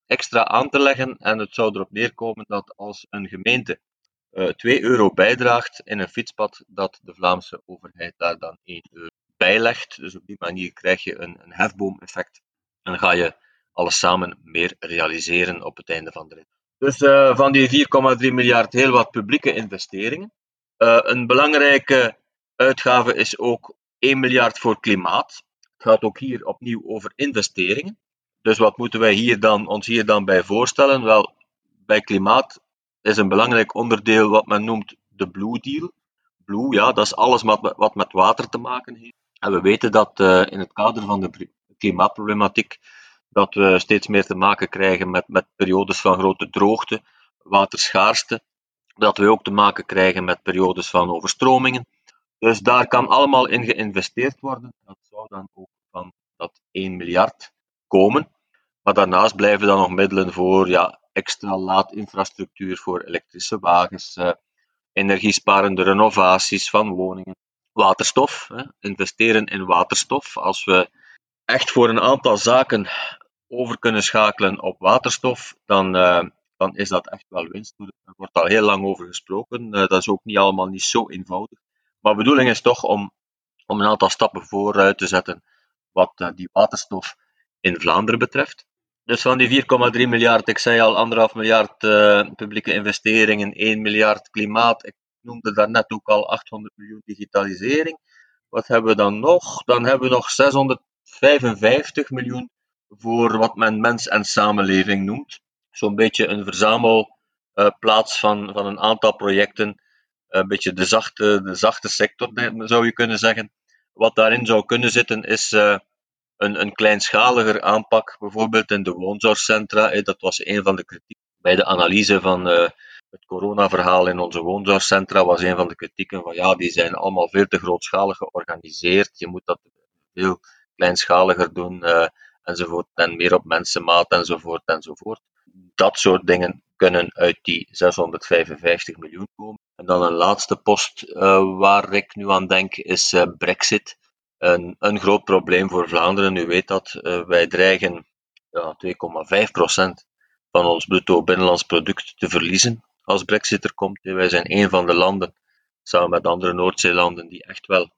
extra 0.05 0.45
aan 0.45 0.69
te 0.69 0.79
leggen. 0.79 1.17
En 1.17 1.39
het 1.39 1.53
zou 1.53 1.75
erop 1.75 1.91
neerkomen 1.91 2.45
dat 2.47 2.73
als 2.75 3.07
een 3.09 3.27
gemeente 3.27 3.79
uh, 4.31 4.49
2 4.49 4.81
euro 4.81 5.13
bijdraagt 5.13 5.81
in 5.83 5.99
een 5.99 6.09
fietspad, 6.09 6.63
dat 6.67 6.99
de 7.03 7.13
Vlaamse 7.13 7.61
overheid 7.65 8.13
daar 8.17 8.37
dan 8.37 8.57
1 8.63 8.81
euro 8.91 9.09
bijlegt. 9.37 9.99
Dus 9.99 10.15
op 10.15 10.25
die 10.25 10.35
manier 10.39 10.73
krijg 10.73 11.03
je 11.03 11.19
een, 11.19 11.37
een 11.43 11.53
hefboom-effect 11.53 12.41
en 12.83 12.99
ga 12.99 13.11
je 13.11 13.35
alles 13.71 13.99
samen 13.99 14.39
meer 14.43 14.75
realiseren 14.79 15.63
op 15.63 15.77
het 15.77 15.89
einde 15.89 16.11
van 16.11 16.29
de 16.29 16.35
rit. 16.35 16.47
Dus 16.77 17.01
uh, 17.01 17.37
van 17.37 17.51
die 17.51 17.87
4,3 18.27 18.33
miljard 18.33 18.73
heel 18.73 18.91
wat 18.91 19.11
publieke 19.11 19.53
investeringen. 19.53 20.33
Uh, 20.77 20.99
een 21.01 21.27
belangrijke 21.27 22.17
uitgave 22.55 23.15
is 23.15 23.37
ook 23.37 23.75
1 23.99 24.19
miljard 24.19 24.59
voor 24.59 24.79
klimaat. 24.79 25.43
Het 25.59 25.83
gaat 25.83 26.01
ook 26.01 26.19
hier 26.19 26.45
opnieuw 26.45 26.81
over 26.85 27.11
investeringen. 27.15 27.99
Dus 28.41 28.57
wat 28.57 28.77
moeten 28.77 28.99
wij 28.99 29.13
hier 29.13 29.39
dan, 29.39 29.67
ons 29.67 29.87
hier 29.87 30.05
dan 30.05 30.25
bij 30.25 30.43
voorstellen? 30.43 31.03
Wel, 31.03 31.35
bij 31.85 32.01
klimaat 32.01 32.61
is 33.01 33.17
een 33.17 33.27
belangrijk 33.27 33.73
onderdeel 33.73 34.29
wat 34.29 34.45
men 34.45 34.63
noemt 34.63 34.95
de 35.07 35.29
Blue 35.29 35.59
Deal. 35.59 35.91
Blue, 36.45 36.73
ja, 36.73 36.91
dat 36.91 37.05
is 37.05 37.15
alles 37.15 37.41
wat, 37.41 37.73
wat 37.77 37.95
met 37.95 38.11
water 38.11 38.49
te 38.49 38.57
maken 38.57 38.95
heeft. 38.95 39.24
En 39.45 39.51
we 39.51 39.61
weten 39.61 39.91
dat 39.91 40.19
uh, 40.19 40.45
in 40.49 40.59
het 40.59 40.73
kader 40.73 41.03
van 41.03 41.19
de 41.19 41.49
klimaatproblematiek 41.77 42.79
dat 43.29 43.53
we 43.53 43.79
steeds 43.79 44.07
meer 44.07 44.25
te 44.25 44.35
maken 44.35 44.69
krijgen 44.69 45.09
met, 45.09 45.27
met 45.27 45.45
periodes 45.55 46.01
van 46.01 46.19
grote 46.19 46.49
droogte, 46.49 47.01
waterschaarste, 47.43 48.41
dat 48.95 49.17
we 49.17 49.29
ook 49.29 49.43
te 49.43 49.51
maken 49.51 49.85
krijgen 49.85 50.23
met 50.23 50.43
periodes 50.43 50.89
van 50.89 51.09
overstromingen. 51.09 51.87
Dus 52.39 52.59
daar 52.59 52.87
kan 52.87 53.07
allemaal 53.07 53.45
in 53.47 53.63
geïnvesteerd 53.63 54.39
worden. 54.39 54.73
Dat 54.85 54.97
zou 55.01 55.27
dan 55.29 55.49
ook 55.53 55.69
van 55.91 56.13
dat 56.35 56.61
1 56.71 56.95
miljard 56.95 57.51
komen. 57.87 58.29
Maar 58.81 58.93
daarnaast 58.93 59.35
blijven 59.35 59.67
dan 59.67 59.77
nog 59.77 59.89
middelen 59.89 60.33
voor 60.33 60.67
ja, 60.69 60.99
extra 61.11 61.57
laadinfrastructuur 61.57 62.77
voor 62.77 63.01
elektrische 63.01 63.59
wagens, 63.59 64.15
eh, 64.15 64.31
energiesparende 64.93 65.83
renovaties 65.83 66.69
van 66.69 66.89
woningen, 66.89 67.35
waterstof, 67.75 68.47
hè, 68.53 68.63
investeren 68.79 69.45
in 69.45 69.65
waterstof. 69.65 70.37
Als 70.37 70.63
we 70.63 70.89
echt 71.45 71.71
voor 71.71 71.89
een 71.89 72.01
aantal 72.01 72.37
zaken 72.37 72.87
over 73.47 73.79
kunnen 73.79 74.03
schakelen 74.03 74.61
op 74.61 74.79
waterstof, 74.79 75.55
dan, 75.65 75.95
uh, 75.95 76.23
dan 76.57 76.75
is 76.75 76.89
dat 76.89 77.09
echt 77.09 77.25
wel 77.29 77.47
winst. 77.47 77.73
Er 77.77 78.13
wordt 78.17 78.33
al 78.33 78.45
heel 78.45 78.63
lang 78.63 78.85
over 78.85 79.07
gesproken. 79.07 79.65
Uh, 79.65 79.71
dat 79.71 79.91
is 79.91 80.09
ook 80.09 80.23
niet 80.23 80.37
allemaal 80.37 80.65
niet 80.65 80.81
zo 80.81 81.09
eenvoudig. 81.09 81.59
Maar 81.99 82.15
bedoeling 82.15 82.49
is 82.49 82.61
toch 82.61 82.83
om, 82.83 83.11
om 83.65 83.81
een 83.81 83.87
aantal 83.87 84.09
stappen 84.09 84.45
vooruit 84.45 84.97
te 84.97 85.07
zetten 85.07 85.43
wat 85.91 86.13
uh, 86.15 86.29
die 86.35 86.49
waterstof 86.51 87.15
in 87.59 87.79
Vlaanderen 87.79 88.19
betreft. 88.19 88.65
Dus 89.03 89.21
van 89.21 89.37
die 89.37 89.63
4,3 89.63 89.67
miljard, 89.91 90.47
ik 90.47 90.57
zei 90.57 90.79
al 90.79 90.97
anderhalf 90.97 91.33
miljard 91.35 91.77
publieke 92.35 92.73
investeringen, 92.73 93.53
1 93.53 93.81
miljard 93.81 94.29
klimaat. 94.29 94.93
Noemde 95.25 95.53
daarnet 95.53 95.91
ook 95.91 96.07
al 96.07 96.29
800 96.29 96.73
miljoen 96.77 97.01
digitalisering. 97.05 97.99
Wat 98.49 98.67
hebben 98.67 98.91
we 98.91 98.97
dan 98.97 99.19
nog? 99.19 99.63
Dan 99.63 99.85
hebben 99.85 100.09
we 100.09 100.15
nog 100.15 100.29
655 100.29 102.09
miljoen 102.09 102.49
voor 102.87 103.37
wat 103.37 103.55
men 103.55 103.79
mens 103.79 104.07
en 104.07 104.23
samenleving 104.23 105.05
noemt. 105.05 105.39
Zo'n 105.71 105.95
beetje 105.95 106.27
een 106.27 106.43
verzamelplaats 106.43 108.19
van, 108.19 108.53
van 108.53 108.65
een 108.65 108.79
aantal 108.79 109.15
projecten. 109.15 109.81
Een 110.27 110.47
beetje 110.47 110.73
de 110.73 110.85
zachte, 110.85 111.41
de 111.43 111.55
zachte 111.55 111.89
sector, 111.89 112.29
zou 112.57 112.85
je 112.85 112.93
kunnen 112.93 113.19
zeggen. 113.19 113.51
Wat 113.93 114.15
daarin 114.15 114.45
zou 114.45 114.65
kunnen 114.65 114.91
zitten, 114.91 115.23
is 115.23 115.51
uh, 115.51 115.77
een, 116.37 116.61
een 116.61 116.73
kleinschaliger 116.73 117.61
aanpak, 117.61 118.15
bijvoorbeeld 118.19 118.71
in 118.71 118.83
de 118.83 118.91
woonzorgcentra. 118.91 120.01
Dat 120.01 120.21
was 120.21 120.45
een 120.45 120.63
van 120.63 120.75
de 120.75 120.85
kritieken 120.85 121.23
bij 121.37 121.55
de 121.55 121.65
analyse 121.65 122.21
van 122.21 122.71
het 123.15 123.25
coronaverhaal 123.25 124.07
in 124.07 124.19
onze 124.19 124.41
woonzorgcentra. 124.41 125.25
Was 125.25 125.41
een 125.41 125.55
van 125.55 125.67
de 125.67 125.75
kritieken 125.75 126.21
van 126.21 126.35
ja, 126.35 126.55
die 126.55 126.71
zijn 126.71 126.93
allemaal 126.93 127.29
veel 127.29 127.45
te 127.45 127.57
grootschalig 127.57 128.17
georganiseerd. 128.17 129.19
Je 129.19 129.27
moet 129.27 129.45
dat 129.45 129.59
veel 130.13 130.39
kleinschaliger 130.75 131.53
doen. 131.53 131.83
Uh, 131.83 132.07
enzovoort, 132.43 132.87
en 132.93 133.15
meer 133.15 133.33
op 133.33 133.45
mensenmaat 133.45 134.11
enzovoort 134.11 134.61
enzovoort. 134.65 135.21
Dat 135.75 135.99
soort 135.99 136.27
dingen 136.27 136.63
kunnen 136.75 137.13
uit 137.13 137.39
die 137.41 137.67
655 137.71 138.97
miljoen 138.97 139.27
komen. 139.35 139.59
En 139.75 139.85
dan 139.85 140.01
een 140.01 140.13
laatste 140.13 140.55
post 140.55 141.03
uh, 141.03 141.57
waar 141.57 141.93
ik 141.93 142.15
nu 142.15 142.29
aan 142.29 142.47
denk 142.47 142.75
is 142.75 143.13
uh, 143.13 143.23
Brexit. 143.37 143.97
Een, 144.37 144.75
een, 144.79 144.99
groot 144.99 145.23
probleem 145.23 145.69
voor 145.69 145.89
Vlaanderen. 145.89 146.35
U 146.35 146.45
weet 146.45 146.67
dat 146.67 146.99
wij 147.27 147.47
dreigen 147.47 148.05
ja, 148.49 148.77
2,5% 148.85 148.91
van 150.51 150.65
ons 150.65 150.85
bruto 150.85 151.23
binnenlands 151.23 151.63
product 151.63 152.13
te 152.17 152.29
verliezen 152.29 152.83
als 153.05 153.23
Brexit 153.23 153.63
er 153.63 153.73
komt. 153.73 153.99
Wij 154.01 154.29
zijn 154.29 154.51
een 154.51 154.69
van 154.69 154.85
de 154.85 154.93
landen, 154.93 155.33
samen 155.83 156.09
met 156.09 156.27
andere 156.27 156.53
Noordzeelanden, 156.53 157.27
die 157.27 157.43
echt 157.43 157.65
wel 157.65 157.93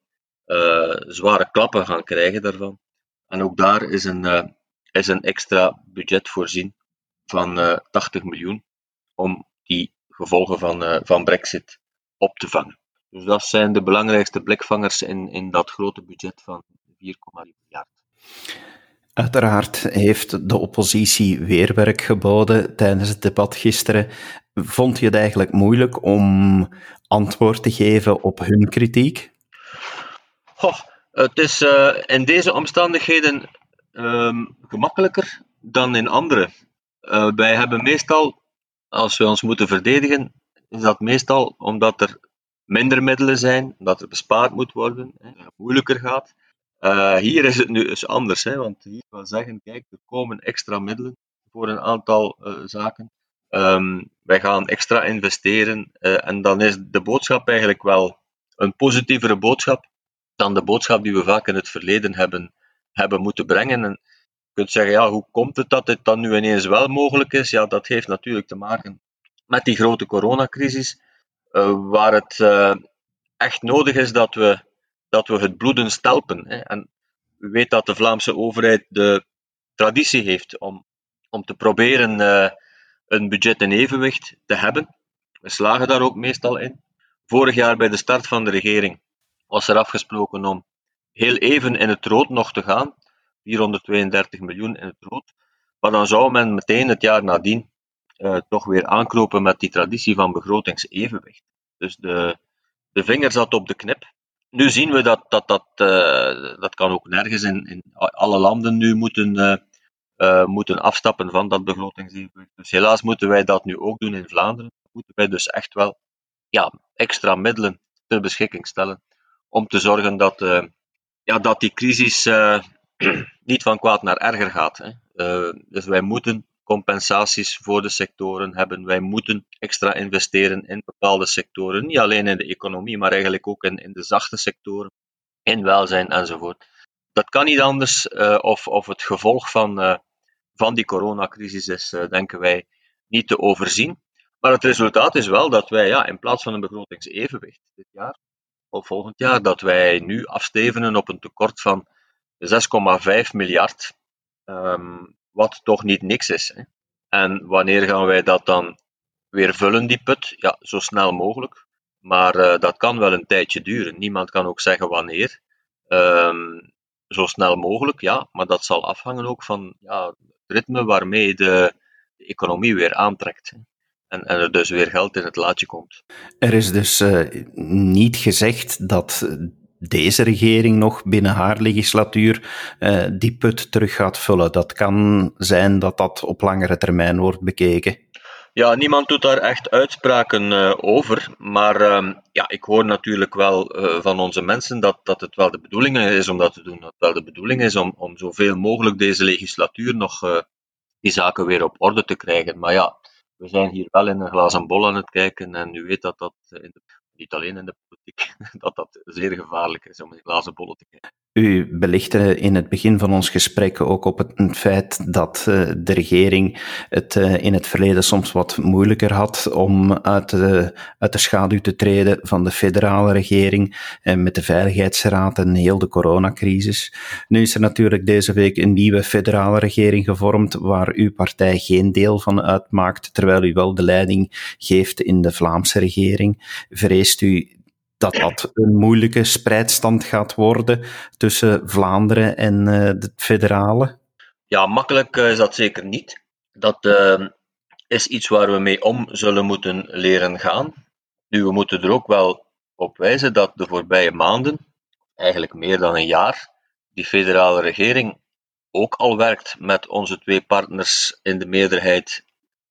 zware 1.08 1.50
klappen 1.52 1.86
gaan 1.86 2.04
krijgen 2.04 2.41
daarvan. 2.41 2.80
En 3.28 3.43
ook 3.43 3.58
daar 3.58 3.84
is 3.84 4.04
een, 4.04 4.24
uh, 4.24 4.43
is 4.91 5.08
een 5.08 5.22
extra 5.22 5.82
budget 5.86 6.30
voorzien 6.30 6.76
van 7.26 7.60
uh, 7.60 7.72
eh, 7.72 7.78
80 7.91 8.24
miljoen 8.24 8.63
om 9.15 9.48
die 9.63 9.93
gevolgen 10.10 10.60
van, 10.60 11.02
van 11.04 11.24
Brexit 11.24 11.80
op 12.17 12.38
te 12.38 12.48
vangen. 12.48 12.80
Dus 13.10 13.24
dat 13.24 13.43
zijn 13.43 13.74
de 13.74 13.84
belangrijkste 13.84 14.41
blikvangers 14.41 15.02
in, 15.02 15.30
in 15.32 15.52
dat 15.52 15.70
grote 15.70 16.04
budget 16.04 16.41
van 16.43 16.63
4,1 16.67 16.96
miljard. 17.34 17.88
Uiteraard 19.13 19.78
heeft 19.78 20.50
de 20.50 20.58
oppositie 20.58 21.39
weerwerk 21.39 22.02
geboden 22.02 22.76
tijdens 22.76 23.10
het 23.10 23.22
debat 23.22 23.56
gisteren. 23.56 24.08
Vond 24.60 25.00
je 25.00 25.06
het 25.06 25.15
eigenlijk 25.15 25.52
moeilijk 25.52 26.04
om 26.04 26.67
antwoord 27.08 27.63
te 27.63 27.72
geven 27.72 28.24
op 28.24 28.39
hun 28.39 28.70
kritiek? 28.70 29.32
Het 31.12 31.38
is 31.38 31.62
uh, 31.62 31.93
in 32.06 32.26
deze 32.26 32.54
omstandigheden 32.54 33.50
um, 33.91 34.58
gemakkelijker 34.67 35.41
dan 35.60 35.96
in 35.96 36.08
andere. 36.08 36.50
Uh, 37.02 37.32
wij 37.36 37.56
hebben 37.56 37.84
meestal, 37.84 38.41
als 38.89 39.17
we 39.17 39.28
ons 39.28 39.41
moeten 39.41 39.67
verdedigen, 39.67 40.34
is 40.70 40.82
dat 40.82 41.00
meestal 41.00 41.56
omdat 41.58 42.02
er 42.02 42.20
minder 42.65 43.04
middelen 43.04 43.38
zijn, 43.38 43.76
dat 43.80 44.02
er 44.02 44.08
bespaard 44.08 44.52
moet 44.52 44.72
worden, 44.72 45.12
hè, 45.17 45.30
moeilijker 45.56 46.00
gaat. 46.00 46.34
Uh, 46.80 47.15
hier 47.15 47.46
is 47.46 47.58
het 47.58 47.70
nu 47.70 47.89
eens 47.89 48.08
anders, 48.08 48.43
hè, 48.43 48.56
want 48.56 48.84
hier 48.84 49.04
wil 49.10 49.26
zeggen, 49.26 49.62
kijk, 49.63 49.86
er 49.89 50.00
komen 50.06 50.39
extra 50.39 50.80
middelen 50.80 51.17
voor 51.52 51.70
een 51.70 51.80
aantal 51.80 52.38
zaken. 52.65 53.12
Um, 53.49 54.10
wij 54.23 54.39
gaan 54.39 54.67
extra 54.67 55.03
investeren 55.03 55.91
en 55.99 56.41
dan 56.41 56.62
is 56.62 56.77
de 56.79 57.01
boodschap 57.01 57.47
eigenlijk 57.47 57.83
wel 57.83 58.19
een 58.55 58.75
positievere 58.75 59.38
boodschap 59.38 59.86
dan 60.36 60.53
de 60.53 60.63
boodschap 60.63 61.03
die 61.03 61.13
we 61.13 61.23
vaak 61.23 61.47
in 61.47 61.55
het 61.55 61.69
verleden 61.69 62.15
hebben, 62.15 62.53
hebben 62.91 63.21
moeten 63.21 63.45
brengen. 63.45 63.83
En 63.83 63.99
je 64.01 64.53
kunt 64.53 64.71
zeggen, 64.71 64.91
ja, 64.91 65.10
hoe 65.10 65.27
komt 65.31 65.57
het 65.57 65.69
dat 65.69 65.86
dit 65.86 65.99
dan 66.03 66.19
nu 66.19 66.36
ineens 66.36 66.65
wel 66.65 66.88
mogelijk 66.88 67.33
is? 67.33 67.49
Ja, 67.49 67.65
dat 67.65 67.88
heeft 67.88 68.07
natuurlijk 68.07 68.47
te 68.47 68.55
maken 68.55 69.01
met 69.45 69.63
die 69.63 69.75
grote 69.75 70.05
coronacrisis, 70.05 71.01
uh, 71.51 71.89
waar 71.89 72.13
het 72.13 72.39
uh, 72.39 72.75
echt 73.38 73.62
nodig 73.62 73.95
is 73.95 74.12
dat 74.12 74.36
we, 74.36 74.60
dat 75.10 75.27
we 75.27 75.38
het 75.38 75.57
bloeden 75.57 75.91
stelpen. 75.91 76.47
Hè. 76.47 76.57
En 76.57 76.89
u 77.39 77.49
weet 77.49 77.69
dat 77.69 77.86
de 77.86 77.95
Vlaamse 77.95 78.36
overheid 78.36 78.86
de 78.89 79.25
traditie 79.75 80.23
heeft 80.23 80.60
om, 80.60 80.86
om 81.29 81.43
te 81.43 81.53
proberen 81.53 82.19
een 83.08 83.30
budget 83.30 83.62
in 83.62 83.72
evenwicht 83.72 84.36
te 84.46 84.56
hebben. 84.56 84.96
We 85.41 85.50
slagen 85.50 85.88
daar 85.88 86.02
ook 86.02 86.15
meestal 86.15 86.58
in. 86.58 86.82
Vorig 87.26 87.56
jaar 87.56 87.78
bij 87.78 87.89
de 87.89 87.98
start 87.98 88.28
van 88.28 88.43
de 88.43 88.52
regering 88.52 89.02
was 89.48 89.67
er 89.67 89.78
afgesproken 89.78 90.46
om 90.46 90.65
heel 91.12 91.36
even 91.36 91.76
in 91.76 91.89
het 91.89 92.06
rood 92.06 92.30
nog 92.30 92.52
te 92.52 92.63
gaan, 92.63 92.93
432 93.43 94.39
miljoen 94.39 94.76
in 94.76 94.88
het 94.88 94.96
rood. 95.00 95.34
Maar 95.80 95.91
dan 95.91 96.08
zou 96.08 96.32
men 96.32 96.54
meteen 96.54 96.88
het 96.88 97.02
jaar 97.02 97.24
nadien 97.24 97.70
uh, 98.17 98.38
toch 98.50 98.65
weer 98.65 98.86
aanknopen 98.86 99.41
met 99.41 99.60
die 99.60 99.70
traditie 99.70 100.15
van 100.15 100.32
begrotingsevenwicht. 100.32 101.43
Dus 101.78 101.96
de, 101.96 102.38
de 102.91 103.04
vinger 103.04 103.32
zat 103.32 103.54
op 103.54 103.67
de 103.67 103.76
knip. 103.76 104.15
Nu 104.50 104.70
zien 104.70 104.91
we 104.91 105.02
dat 105.02 105.26
dat, 105.30 105.48
dat, 105.48 105.67
uh, 105.76 106.60
dat 106.60 106.76
kan 106.76 106.91
ook 106.91 107.08
nergens 107.08 107.43
in, 107.43 107.65
in 107.65 107.84
alle 107.93 108.38
landen 108.38 108.78
nu 108.78 108.96
moeten, 108.96 109.36
uh, 109.36 109.56
moeten 110.45 110.80
afstappen 110.80 111.30
van 111.30 111.47
dat 111.47 111.63
begrotingsevenwicht. 111.63 112.51
Dus 112.56 112.71
helaas 112.71 113.01
moeten 113.01 113.27
wij 113.27 113.43
dat 113.43 113.65
nu 113.65 113.77
ook 113.77 113.99
doen 113.99 114.13
in 114.13 114.30
Vlaanderen. 114.30 114.71
Moeten 114.91 115.13
wij 115.15 115.27
dus 115.27 115.47
echt 115.47 115.73
wel 115.73 115.97
ja, 116.49 116.73
extra 116.93 117.36
middelen 117.36 117.80
ter 118.08 118.21
beschikking 118.21 118.67
stellen 118.67 119.01
om 119.49 119.67
te 119.67 119.80
zorgen 119.80 120.17
dat, 120.17 120.41
uh, 120.41 120.63
ja, 121.23 121.39
dat 121.39 121.60
die 121.60 121.73
crisis 121.73 122.25
uh, 122.25 122.60
niet 123.43 123.63
van 123.63 123.80
kwaad 123.80 124.01
naar 124.01 124.17
erger 124.17 124.51
gaat. 124.51 124.77
Hè. 124.77 124.91
Dus 125.67 125.86
wij 125.86 126.01
moeten 126.01 126.45
compensaties 126.63 127.58
voor 127.58 127.82
de 127.82 127.89
sectoren 127.89 128.56
hebben. 128.56 128.86
Wij 128.86 128.99
moeten 128.99 129.45
extra 129.60 129.93
investeren 129.93 130.67
in 130.67 130.82
bepaalde 130.86 131.25
sectoren. 131.25 131.86
Niet 131.86 131.99
alleen 131.99 132.27
in 132.27 132.38
de 132.38 132.47
economie, 132.47 132.97
maar 132.97 133.12
eigenlijk 133.12 133.47
ook 133.47 133.63
in, 133.63 133.77
in 133.77 133.93
de 133.93 134.03
zachte 134.03 134.38
sectoren, 134.38 134.91
in 135.43 135.63
welzijn 135.63 136.08
enzovoort. 136.08 136.67
Dat 137.17 137.30
kan 137.30 137.45
niet 137.45 137.62
anders, 137.62 138.08
of, 138.41 138.67
of 138.67 138.86
het 138.86 139.01
gevolg 139.01 139.51
van, 139.51 140.01
van 140.53 140.73
die 140.73 140.86
coronacrisis 140.86 141.67
is, 141.67 141.89
denken 142.10 142.39
wij, 142.39 142.65
niet 143.08 143.27
te 143.27 143.38
overzien. 143.38 144.01
Maar 144.39 144.51
het 144.51 144.63
resultaat 144.63 145.15
is 145.15 145.27
wel 145.27 145.49
dat 145.49 145.69
wij 145.69 145.88
ja, 145.88 146.06
in 146.06 146.19
plaats 146.19 146.43
van 146.43 146.53
een 146.53 146.60
begrotingsevenwicht 146.60 147.60
dit 147.75 147.88
jaar 147.91 148.17
of 148.69 148.88
volgend 148.88 149.19
jaar, 149.19 149.41
dat 149.41 149.62
wij 149.62 149.99
nu 149.99 150.25
afstevenen 150.25 150.95
op 150.95 151.10
een 151.10 151.19
tekort 151.19 151.62
van 151.62 151.88
6,5 152.38 153.32
miljard, 153.32 153.93
um, 154.45 155.17
wat 155.32 155.60
toch 155.63 155.84
niet 155.84 156.01
niks 156.01 156.30
is. 156.30 156.51
Hè. 156.56 156.63
En 157.10 157.45
wanneer 157.45 157.88
gaan 157.88 158.06
wij 158.06 158.23
dat 158.23 158.45
dan 158.45 158.80
weer 159.30 159.53
vullen, 159.53 159.88
die 159.88 160.03
put? 160.03 160.34
Ja, 160.36 160.56
zo 160.60 160.80
snel 160.80 161.12
mogelijk. 161.12 161.65
Maar 161.99 162.60
dat 162.60 162.77
kan 162.77 162.99
wel 162.99 163.13
een 163.13 163.25
tijdje 163.25 163.62
duren. 163.62 163.99
Niemand 163.99 164.30
kan 164.30 164.45
ook 164.45 164.62
zeggen 164.62 164.89
wanneer. 164.89 165.41
Um, 165.88 166.73
zo 167.08 167.26
snel 167.26 167.56
mogelijk, 167.56 168.02
ja, 168.02 168.28
maar 168.32 168.46
dat 168.46 168.65
zal 168.65 168.88
afhangen 168.88 169.26
ook 169.26 169.43
van 169.43 169.76
ja, 169.80 170.06
het 170.08 170.17
ritme 170.48 170.84
waarmee 170.84 171.34
de, 171.34 171.74
de 172.17 172.26
economie 172.26 172.76
weer 172.76 172.93
aantrekt. 172.93 173.54
En, 174.08 174.24
er 174.24 174.52
dus 174.52 174.70
weer 174.70 174.88
geld 174.88 175.15
in 175.15 175.24
het 175.24 175.36
laadje 175.36 175.65
komt. 175.65 176.04
Er 176.39 176.54
is 176.54 176.72
dus 176.72 177.02
uh, 177.02 177.28
niet 177.54 178.15
gezegd 178.15 178.88
dat 178.88 179.38
deze 179.80 180.24
regering 180.24 180.78
nog 180.78 181.04
binnen 181.04 181.32
haar 181.32 181.62
legislatuur 181.62 182.50
uh, 182.80 183.06
die 183.13 183.38
put 183.38 183.72
terug 183.72 183.96
gaat 183.96 184.17
vullen. 184.17 184.52
Dat 184.52 184.74
kan 184.74 185.32
zijn 185.38 185.80
dat 185.80 185.98
dat 185.98 186.24
op 186.24 186.41
langere 186.41 186.78
termijn 186.78 187.20
wordt 187.20 187.41
bekeken. 187.41 187.98
Ja, 188.58 188.76
niemand 188.76 189.08
doet 189.08 189.22
daar 189.22 189.38
echt 189.38 189.70
uitspraken 189.70 190.52
uh, 190.52 190.74
over. 190.76 191.36
Maar 191.38 191.82
uh, 191.82 192.13
ja, 192.32 192.48
ik 192.48 192.63
hoor 192.63 192.86
natuurlijk 192.86 193.34
wel 193.34 193.80
uh, 193.80 194.02
van 194.02 194.20
onze 194.20 194.41
mensen 194.41 194.80
dat, 194.80 195.00
dat 195.04 195.22
het 195.22 195.36
wel 195.36 195.52
de 195.52 195.60
bedoeling 195.60 195.98
is 195.98 196.30
om 196.30 196.38
dat 196.38 196.54
te 196.54 196.63
doen. 196.63 196.80
Dat 196.80 196.91
het 196.91 197.00
wel 197.00 197.13
de 197.13 197.24
bedoeling 197.24 197.62
is 197.62 197.76
om, 197.76 197.93
om 197.98 198.17
zoveel 198.17 198.56
mogelijk 198.56 198.98
deze 198.98 199.24
legislatuur 199.24 199.96
nog 199.96 200.20
die 201.00 201.12
zaken 201.12 201.46
weer 201.46 201.63
op 201.63 201.76
orde 201.78 202.04
te 202.04 202.15
krijgen. 202.15 202.60
Maar 202.60 202.74
ja, 202.74 202.98
we 203.36 203.48
zijn 203.48 203.70
hier 203.70 203.88
wel 203.91 204.08
in 204.08 204.20
een 204.20 204.30
glazen 204.30 204.67
bol 204.67 204.88
aan 204.88 204.96
het 204.96 205.10
kijken 205.10 205.56
en 205.56 205.76
u 205.76 205.84
weet 205.84 206.02
dat 206.02 206.17
dat 206.17 206.36
in 206.50 206.72
de, 206.74 206.82
niet 207.17 207.34
alleen 207.34 207.58
in 207.58 207.65
de 207.65 207.75
politiek, 207.88 208.36
dat 208.63 208.75
dat 208.75 208.99
zeer 209.03 209.32
gevaarlijk 209.32 209.86
is 209.86 210.01
om 210.01 210.13
in 210.13 210.19
glazen 210.23 210.53
bollen 210.53 210.75
te 210.75 210.86
kijken. 210.89 211.12
U 211.38 211.67
belichtte 211.71 212.36
in 212.36 212.56
het 212.56 212.69
begin 212.69 212.99
van 212.99 213.13
ons 213.13 213.30
gesprek 213.30 213.82
ook 213.82 214.06
op 214.06 214.17
het 214.17 214.58
feit 214.58 215.13
dat 215.13 215.45
uh, 215.49 215.71
de 215.77 215.93
regering 215.93 216.62
het 216.89 217.15
uh, 217.15 217.43
in 217.43 217.53
het 217.53 217.67
verleden 217.67 218.03
soms 218.03 218.32
wat 218.32 218.58
moeilijker 218.58 219.13
had 219.13 219.49
om 219.53 219.93
uit 219.93 220.30
de, 220.30 220.73
uit 220.97 221.12
de 221.12 221.17
schaduw 221.17 221.60
te 221.60 221.75
treden 221.75 222.19
van 222.21 222.43
de 222.43 222.51
federale 222.51 223.12
regering 223.12 223.97
en 224.01 224.23
met 224.23 224.36
de 224.36 224.41
Veiligheidsraad 224.41 225.39
en 225.39 225.56
heel 225.56 225.77
de 225.77 225.88
coronacrisis. 225.88 226.93
Nu 227.27 227.41
is 227.41 227.53
er 227.53 227.62
natuurlijk 227.62 228.06
deze 228.06 228.34
week 228.34 228.58
een 228.58 228.73
nieuwe 228.73 229.03
federale 229.03 229.60
regering 229.60 230.06
gevormd 230.06 230.53
waar 230.53 230.93
uw 230.93 231.13
partij 231.13 231.58
geen 231.58 231.91
deel 231.91 232.19
van 232.19 232.41
uitmaakt, 232.41 233.13
terwijl 233.13 233.43
u 233.43 233.53
wel 233.53 233.75
de 233.75 233.84
leiding 233.84 234.56
geeft 234.58 235.01
in 235.01 235.21
de 235.21 235.32
Vlaamse 235.32 235.80
regering. 235.80 236.65
Vreest 237.08 237.22
u 237.22 237.62
dat 237.98 238.13
dat 238.13 238.50
een 238.54 238.76
moeilijke 238.78 239.24
spreidstand 239.24 240.04
gaat 240.04 240.36
worden 240.36 240.84
tussen 241.17 241.70
Vlaanderen 241.70 242.38
en 242.38 242.65
het 242.65 243.12
federale? 243.15 243.98
Ja, 244.46 244.65
makkelijk 244.65 245.15
uh, 245.15 245.32
is 245.32 245.38
dat 245.38 245.56
zeker 245.56 245.86
niet. 245.86 246.24
Dat 246.52 246.86
uh, 246.86 247.28
is 247.88 248.08
iets 248.08 248.28
waar 248.28 248.52
we 248.52 248.60
mee 248.60 248.84
om 248.84 249.08
zullen 249.12 249.46
moeten 249.46 249.84
leren 249.88 250.39
gaan. 250.39 250.74
Nu, 251.30 251.43
we 251.43 251.52
moeten 251.52 251.82
er 251.82 251.91
ook 251.91 252.08
wel 252.08 252.46
op 252.76 252.98
wijzen 252.98 253.34
dat 253.34 253.52
de 253.56 253.67
voorbije 253.67 254.12
maanden, 254.12 254.58
eigenlijk 255.15 255.54
meer 255.54 255.78
dan 255.78 255.96
een 255.96 256.06
jaar, 256.06 256.50
die 256.93 257.06
federale 257.06 257.62
regering 257.62 258.17
ook 258.72 258.96
al 258.96 259.17
werkt 259.17 259.56
met 259.60 259.88
onze 259.88 260.20
twee 260.20 260.41
partners 260.41 261.20
in 261.22 261.39
de 261.39 261.46
meerderheid 261.46 262.26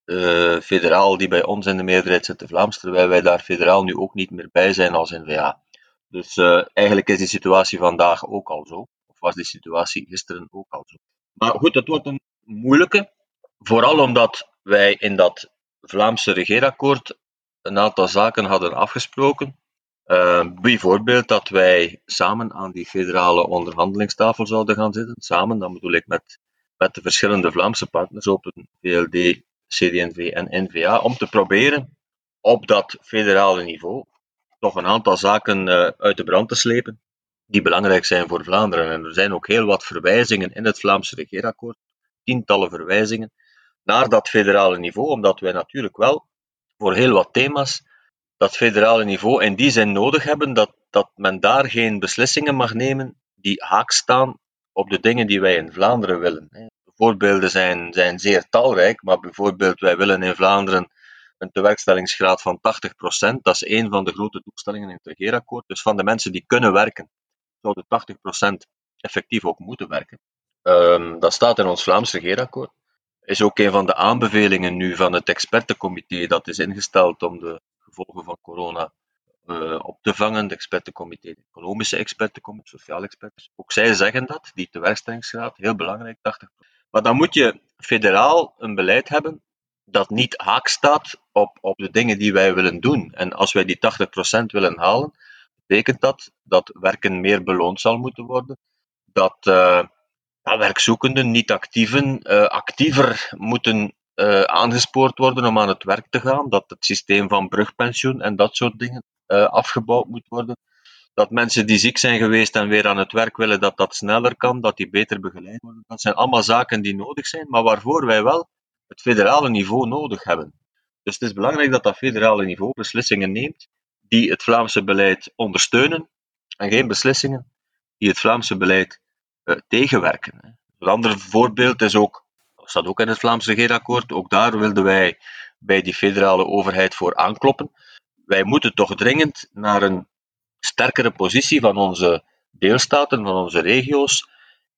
uh, 0.07 0.59
federaal 0.59 1.17
die 1.17 1.27
bij 1.27 1.43
ons 1.43 1.65
in 1.65 1.77
de 1.77 1.83
meerderheid 1.83 2.25
zit, 2.25 2.39
de 2.39 2.47
Vlaams, 2.47 2.79
terwijl 2.79 3.07
wij 3.07 3.21
daar 3.21 3.39
federaal 3.39 3.83
nu 3.83 3.95
ook 3.95 4.13
niet 4.13 4.31
meer 4.31 4.49
bij 4.51 4.73
zijn 4.73 4.93
als 4.93 5.11
N-VA. 5.11 5.61
Dus 6.07 6.37
uh, 6.37 6.65
eigenlijk 6.73 7.09
is 7.09 7.17
die 7.17 7.27
situatie 7.27 7.77
vandaag 7.77 8.27
ook 8.27 8.49
al 8.49 8.65
zo. 8.65 8.87
Of 9.05 9.19
was 9.19 9.35
die 9.35 9.45
situatie 9.45 10.05
gisteren 10.07 10.47
ook 10.51 10.65
al 10.69 10.83
zo. 10.85 10.95
Maar 11.33 11.51
goed, 11.51 11.75
het 11.75 11.87
wordt 11.87 12.05
een 12.05 12.19
moeilijke. 12.43 13.11
Vooral 13.57 13.99
omdat 13.99 14.49
wij 14.61 14.93
in 14.93 15.15
dat 15.15 15.49
Vlaamse 15.81 16.31
regeerakkoord 16.31 17.17
een 17.61 17.79
aantal 17.79 18.07
zaken 18.07 18.45
hadden 18.45 18.73
afgesproken. 18.73 19.55
Uh, 20.05 20.47
bijvoorbeeld 20.61 21.27
dat 21.27 21.49
wij 21.49 22.01
samen 22.05 22.53
aan 22.53 22.71
die 22.71 22.85
federale 22.85 23.47
onderhandelingstafel 23.47 24.47
zouden 24.47 24.75
gaan 24.75 24.93
zitten. 24.93 25.15
Samen, 25.19 25.59
dan 25.59 25.73
bedoel 25.73 25.93
ik 25.93 26.07
met, 26.07 26.39
met 26.77 26.93
de 26.93 27.01
verschillende 27.01 27.51
Vlaamse 27.51 27.87
partners 27.87 28.27
op 28.27 28.45
een 28.45 28.67
VLD, 28.81 29.41
CD&V 29.67 30.31
en 30.33 30.63
NVA 30.63 30.97
om 30.97 31.15
te 31.15 31.27
proberen 31.27 31.97
op 32.41 32.67
dat 32.67 32.97
federale 33.01 33.63
niveau 33.63 34.05
toch 34.59 34.75
een 34.75 34.85
aantal 34.85 35.17
zaken 35.17 35.67
uh, 35.67 35.87
uit 35.97 36.17
de 36.17 36.23
brand 36.23 36.49
te 36.49 36.55
slepen 36.55 37.01
die 37.45 37.61
belangrijk 37.61 38.05
zijn 38.05 38.27
voor 38.27 38.43
Vlaanderen. 38.43 38.91
En 38.91 39.05
er 39.05 39.13
zijn 39.13 39.33
ook 39.33 39.47
heel 39.47 39.65
wat 39.65 39.83
verwijzingen 39.83 40.53
in 40.53 40.65
het 40.65 40.79
Vlaamse 40.79 41.15
regeerakkoord, 41.15 41.77
tientallen 42.23 42.69
verwijzingen, 42.69 43.31
naar 43.83 44.09
dat 44.09 44.29
federale 44.29 44.79
niveau, 44.79 45.09
omdat 45.09 45.39
wij 45.39 45.51
natuurlijk 45.51 45.97
wel 45.97 46.27
voor 46.77 46.93
heel 46.93 47.13
wat 47.13 47.33
thema's 47.33 47.83
dat 48.37 48.55
federale 48.55 49.05
niveau 49.05 49.43
in 49.43 49.55
die 49.55 49.69
zin 49.69 49.91
nodig 49.91 50.23
hebben 50.23 50.53
dat, 50.53 50.75
dat 50.89 51.09
men 51.15 51.39
daar 51.39 51.69
geen 51.69 51.99
beslissingen 51.99 52.55
mag 52.55 52.73
nemen 52.73 53.21
die 53.35 53.63
haak 53.63 53.91
staan 53.91 54.39
op 54.71 54.89
de 54.89 54.99
dingen 54.99 55.27
die 55.27 55.41
wij 55.41 55.55
in 55.55 55.71
Vlaanderen 55.71 56.19
willen 56.19 56.76
voorbeelden 56.97 57.49
zijn, 57.49 57.93
zijn 57.93 58.19
zeer 58.19 58.49
talrijk, 58.49 59.03
maar 59.03 59.19
bijvoorbeeld 59.19 59.79
wij 59.79 59.97
willen 59.97 60.23
in 60.23 60.35
Vlaanderen 60.35 60.91
een 61.37 61.51
tewerkstellingsgraad 61.51 62.41
van 62.41 62.57
80%. 62.57 62.61
Dat 63.41 63.55
is 63.55 63.65
een 63.65 63.89
van 63.89 64.03
de 64.03 64.11
grote 64.11 64.41
doelstellingen 64.43 64.89
in 64.89 64.95
het 64.95 65.17
regeerakkoord. 65.17 65.63
Dus 65.67 65.81
van 65.81 65.97
de 65.97 66.03
mensen 66.03 66.31
die 66.31 66.43
kunnen 66.47 66.73
werken, 66.73 67.09
zouden 67.61 67.85
80% 68.65 68.67
effectief 68.97 69.45
ook 69.45 69.59
moeten 69.59 69.87
werken. 69.87 70.19
Um, 70.61 71.19
dat 71.19 71.33
staat 71.33 71.59
in 71.59 71.65
ons 71.65 71.83
Vlaams 71.83 72.11
regeerakkoord. 72.11 72.71
Is 73.21 73.41
ook 73.41 73.59
een 73.59 73.71
van 73.71 73.85
de 73.85 73.95
aanbevelingen 73.95 74.77
nu 74.77 74.95
van 74.95 75.13
het 75.13 75.29
expertencomité 75.29 76.27
dat 76.27 76.47
is 76.47 76.59
ingesteld 76.59 77.23
om 77.23 77.39
de 77.39 77.61
gevolgen 77.79 78.23
van 78.23 78.37
corona 78.41 78.91
uh, 79.45 79.79
op 79.81 79.97
te 80.01 80.13
vangen. 80.13 80.47
De 80.47 80.53
expertencomité, 80.53 81.33
economische 81.49 81.97
expertencomité, 81.97 82.69
sociale 82.69 83.05
experts. 83.05 83.51
Ook 83.55 83.71
zij 83.71 83.93
zeggen 83.93 84.25
dat, 84.25 84.51
die 84.53 84.69
tewerkstellingsgraad, 84.69 85.57
heel 85.57 85.75
belangrijk, 85.75 86.17
80%. 86.17 86.21
Maar 86.89 87.01
dan 87.01 87.15
moet 87.15 87.33
je 87.33 87.59
federaal 87.77 88.55
een 88.57 88.75
beleid 88.75 89.09
hebben 89.09 89.41
dat 89.89 90.09
niet 90.09 90.37
haak 90.37 90.67
staat 90.67 91.19
op, 91.31 91.57
op 91.61 91.77
de 91.77 91.91
dingen 91.91 92.19
die 92.19 92.33
wij 92.33 92.53
willen 92.53 92.79
doen. 92.79 93.11
En 93.13 93.33
als 93.33 93.53
wij 93.53 93.65
die 93.65 93.77
80% 93.77 94.45
willen 94.45 94.77
halen, 94.77 95.11
betekent 95.65 96.01
dat 96.01 96.31
dat 96.43 96.71
werken 96.79 97.21
meer 97.21 97.43
beloond 97.43 97.81
zal 97.81 97.97
moeten 97.97 98.25
worden. 98.25 98.57
Dat 99.05 99.37
ja, 100.41 100.57
werkzoekenden, 100.57 101.31
niet-actieven, 101.31 102.31
uh, 102.31 102.45
actiever 102.45 103.29
moeten 103.37 103.93
uh, 104.15 104.41
aangespoord 104.41 105.17
worden 105.17 105.45
om 105.45 105.59
aan 105.59 105.67
het 105.67 105.83
werk 105.83 106.07
te 106.09 106.19
gaan. 106.19 106.49
Dat 106.49 106.63
het 106.67 106.85
systeem 106.85 107.29
van 107.29 107.47
brugpensioen 107.47 108.21
en 108.21 108.35
dat 108.35 108.55
soort 108.55 108.79
dingen 108.79 109.03
afgebouwd 109.49 110.07
moet 110.07 110.27
worden 110.27 110.57
dat 111.17 111.31
mensen 111.31 111.67
die 111.67 111.77
ziek 111.77 111.97
zijn 111.97 112.17
geweest 112.17 112.55
en 112.55 112.67
weer 112.67 112.87
aan 112.87 112.97
het 112.97 113.11
werk 113.11 113.37
willen, 113.37 113.59
dat 113.59 113.77
dat 113.77 113.95
sneller 113.95 114.35
kan, 114.35 114.61
dat 114.61 114.77
die 114.77 114.89
beter 114.89 115.19
begeleid 115.19 115.61
worden. 115.61 115.83
Dat 115.87 116.01
zijn 116.01 116.13
allemaal 116.13 116.43
zaken 116.43 116.81
die 116.81 116.95
nodig 116.95 117.27
zijn, 117.27 117.45
maar 117.49 117.63
waarvoor 117.63 118.05
wij 118.05 118.23
wel 118.23 118.49
het 118.87 119.01
federale 119.01 119.49
niveau 119.49 119.87
nodig 119.87 120.23
hebben. 120.23 120.53
Dus 121.03 121.13
het 121.13 121.23
is 121.23 121.33
belangrijk 121.33 121.71
dat 121.71 121.83
dat 121.83 121.97
federale 121.97 122.45
niveau 122.45 122.71
beslissingen 122.73 123.31
neemt 123.31 123.67
die 124.01 124.29
het 124.29 124.43
Vlaamse 124.43 124.83
beleid 124.83 125.33
ondersteunen 125.35 126.09
en 126.57 126.69
geen 126.69 126.87
beslissingen 126.87 127.51
die 127.97 128.09
het 128.09 128.19
Vlaamse 128.19 128.57
beleid 128.57 129.01
uh, 129.43 129.55
tegenwerken. 129.67 130.59
Een 130.79 130.87
ander 130.87 131.19
voorbeeld 131.19 131.81
is 131.81 131.95
ook, 131.95 132.25
dat 132.55 132.69
staat 132.69 132.85
ook 132.85 132.99
in 132.99 133.07
het 133.07 133.19
Vlaamse 133.19 133.53
regeerakkoord, 133.53 134.11
ook 134.11 134.29
daar 134.29 134.59
wilden 134.59 134.83
wij 134.83 135.19
bij 135.57 135.81
die 135.81 135.93
federale 135.93 136.45
overheid 136.45 136.95
voor 136.95 137.15
aankloppen. 137.15 137.71
Wij 138.25 138.43
moeten 138.43 138.73
toch 138.73 138.95
dringend 138.95 139.49
naar 139.53 139.81
een 139.81 140.07
sterkere 140.67 141.11
positie 141.11 141.59
van 141.59 141.77
onze 141.77 142.23
deelstaten, 142.51 143.23
van 143.23 143.35
onze 143.35 143.59
regio's 143.59 144.27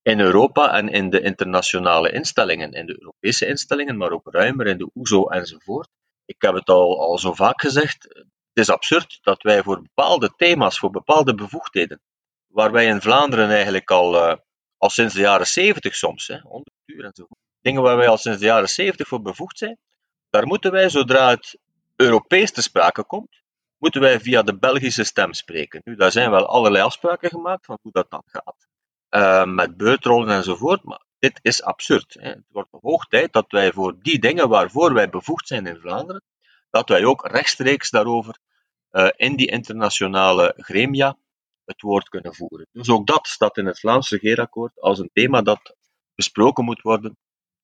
in 0.01 0.19
Europa 0.19 0.73
en 0.73 0.89
in 0.89 1.09
de 1.09 1.21
internationale 1.21 2.11
instellingen, 2.11 2.71
in 2.71 2.85
de 2.85 2.95
Europese 2.99 3.45
instellingen, 3.45 3.97
maar 3.97 4.11
ook 4.11 4.27
ruimer 4.31 4.67
in 4.67 4.77
de 4.77 4.89
OESO 4.95 5.27
enzovoort. 5.27 5.89
Ik 6.25 6.41
heb 6.41 6.53
het 6.53 6.69
al, 6.69 7.01
al 7.01 7.17
zo 7.17 7.33
vaak 7.33 7.61
gezegd, 7.61 8.03
het 8.03 8.67
is 8.67 8.69
absurd 8.69 9.19
dat 9.21 9.41
wij 9.41 9.63
voor 9.63 9.81
bepaalde 9.81 10.33
thema's, 10.37 10.79
voor 10.79 10.89
bepaalde 10.89 11.35
bevoegdheden, 11.35 12.01
waar 12.47 12.71
wij 12.71 12.85
in 12.85 13.01
Vlaanderen 13.01 13.49
eigenlijk 13.49 13.91
al, 13.91 14.15
uh, 14.15 14.35
al 14.77 14.89
sinds 14.89 15.13
de 15.13 15.19
jaren 15.19 15.47
70 15.47 15.95
soms, 15.95 16.27
hè, 16.27 16.39
100 16.39 16.69
uur 16.85 17.05
enzovoort, 17.05 17.39
dingen 17.61 17.81
waar 17.81 17.97
wij 17.97 18.07
al 18.07 18.17
sinds 18.17 18.39
de 18.39 18.45
jaren 18.45 18.69
70 18.69 19.07
voor 19.07 19.21
bevoegd 19.21 19.57
zijn, 19.57 19.77
daar 20.29 20.47
moeten 20.47 20.71
wij, 20.71 20.89
zodra 20.89 21.29
het 21.29 21.57
Europees 21.95 22.51
te 22.51 22.61
sprake 22.61 23.03
komt, 23.03 23.38
moeten 23.79 24.01
wij 24.01 24.19
via 24.19 24.41
de 24.41 24.57
Belgische 24.57 25.03
stem 25.03 25.33
spreken. 25.33 25.81
Nu, 25.83 25.95
daar 25.95 26.11
zijn 26.11 26.31
wel 26.31 26.45
allerlei 26.45 26.83
afspraken 26.83 27.29
gemaakt 27.29 27.65
van 27.65 27.77
hoe 27.81 27.91
dat 27.91 28.09
dan 28.09 28.23
gaat, 28.25 28.67
uh, 29.09 29.53
met 29.53 29.77
beutrollen 29.77 30.35
enzovoort, 30.35 30.83
maar 30.83 31.03
dit 31.19 31.39
is 31.41 31.63
absurd. 31.63 32.13
Hè. 32.19 32.29
Het 32.29 32.45
wordt 32.49 32.69
hoog 32.81 33.05
tijd 33.05 33.33
dat 33.33 33.45
wij 33.51 33.71
voor 33.71 33.95
die 34.01 34.19
dingen 34.19 34.49
waarvoor 34.49 34.93
wij 34.93 35.09
bevoegd 35.09 35.47
zijn 35.47 35.65
in 35.65 35.79
Vlaanderen, 35.79 36.23
dat 36.69 36.89
wij 36.89 37.05
ook 37.05 37.27
rechtstreeks 37.27 37.89
daarover 37.89 38.37
uh, 38.91 39.09
in 39.15 39.35
die 39.35 39.47
internationale 39.47 40.53
gremia 40.57 41.17
het 41.65 41.81
woord 41.81 42.09
kunnen 42.09 42.35
voeren. 42.35 42.67
Dus 42.71 42.89
ook 42.89 43.07
dat 43.07 43.27
staat 43.27 43.57
in 43.57 43.65
het 43.65 43.79
Vlaams 43.79 44.09
regeerakkoord 44.09 44.81
als 44.81 44.99
een 44.99 45.09
thema 45.13 45.41
dat 45.41 45.75
besproken 46.15 46.63
moet 46.63 46.81
worden 46.81 47.17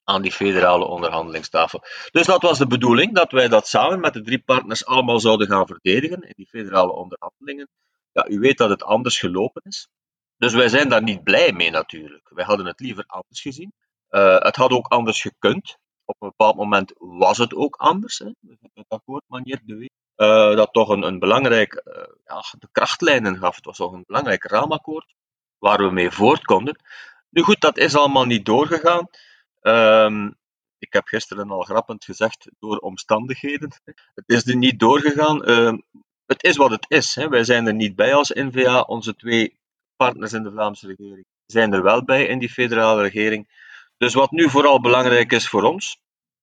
aan 0.06 0.22
die 0.22 0.32
federale 0.32 0.86
onderhandelingstafel. 0.86 1.84
Dus 2.12 2.26
dat 2.26 2.42
was 2.42 2.58
de 2.58 2.68
bedoeling, 2.68 3.14
dat 3.14 3.32
wij 3.32 3.48
dat 3.48 3.68
samen 3.68 4.00
met 4.00 4.14
de 4.14 4.22
drie 4.22 4.40
partners 4.40 4.86
allemaal 4.86 5.20
zouden 5.20 5.48
gaan 5.48 5.68
verdedigen 5.68 6.22
in 6.22 6.34
die 6.36 6.48
federale 6.48 6.92
onderhandelingen. 6.92 7.70
Ja, 8.12 8.28
u 8.28 8.40
weet 8.40 8.58
dat 8.58 8.70
het 8.70 8.84
anders 8.84 9.20
gelopen 9.20 9.62
is. 9.66 9.88
Dus 10.38 10.54
wij 10.54 10.70
zijn 10.70 10.90
daar 10.90 11.04
niet 11.04 11.24
blij 11.24 11.52
mee 11.52 11.72
natuurlijk. 11.72 12.30
Wij 12.30 12.46
hadden 12.46 12.66
het 12.66 12.80
liever 12.80 13.04
anders 13.08 13.42
gezien. 13.42 13.74
Uh, 14.10 14.40
het 14.40 14.56
had 14.56 14.72
ook 14.72 14.88
anders 14.88 15.22
gekund. 15.22 15.78
Op 16.06 16.16
een 16.20 16.28
bepaald 16.28 16.56
moment 16.56 16.94
was 16.98 17.38
het 17.38 17.56
ook 17.56 17.76
anders. 17.76 18.20
Hè, 18.20 18.26
het 18.74 18.86
akkoord 18.88 19.24
manier 19.28 19.62
de 19.66 19.76
week. 19.76 19.90
Uh, 20.18 20.56
dat 20.56 20.74
toch 20.74 20.90
een, 20.90 21.04
een 21.04 21.20
belangrijk, 21.20 21.82
uh, 21.86 22.04
ja, 22.26 22.44
de 22.60 22.68
krachtlijnen 22.72 23.38
gaf. 23.38 23.56
Het 23.56 23.66
was 23.66 23.78
toch 23.78 23.92
een 23.92 24.04
belangrijk 24.06 24.44
raamakkoord 24.44 25.14
waar 25.58 25.78
we 25.78 25.92
mee 25.92 26.12
voort 26.12 26.46
konden. 26.46 26.80
Nu 27.30 27.42
goed, 27.42 27.62
dat 27.62 27.78
is 27.78 27.96
allemaal 27.96 28.26
niet 28.26 28.46
doorgegaan. 28.46 29.08
Um, 29.68 30.36
ik 30.78 30.94
heb 30.94 31.08
gisteren 31.08 31.50
al 31.50 31.62
grappend 31.62 32.06
gezegd, 32.06 32.48
door 32.60 32.78
omstandigheden. 32.78 33.72
Het 34.14 34.24
is 34.26 34.48
er 34.48 34.56
niet 34.56 34.80
doorgegaan. 34.80 35.50
Uh, 35.50 35.74
het 36.26 36.44
is 36.44 36.58
wat 36.58 36.72
het 36.72 36.86
is. 36.88 37.16
Hè. 37.16 37.30
Wij 37.30 37.44
zijn 37.44 37.68
er 37.68 37.74
niet 37.74 37.96
bij 37.96 38.14
als 38.14 38.30
NVA. 38.30 38.82
Onze 38.82 39.16
twee 39.16 39.60
partners 39.96 40.34
in 40.34 40.44
de 40.44 40.52
Vlaamse 40.52 40.88
regering 40.88 41.26
zijn 41.46 41.74
er 41.74 41.84
wel 41.84 42.04
bij 42.04 42.26
in 42.26 42.40
die 42.40 42.50
federale 42.50 43.02
regering. 43.02 43.48
Dus 43.98 44.14
wat 44.14 44.32
nu 44.32 44.50
vooral 44.50 44.82
belangrijk 44.82 45.32
is 45.32 45.50
voor 45.50 45.64
ons, 45.64 46.00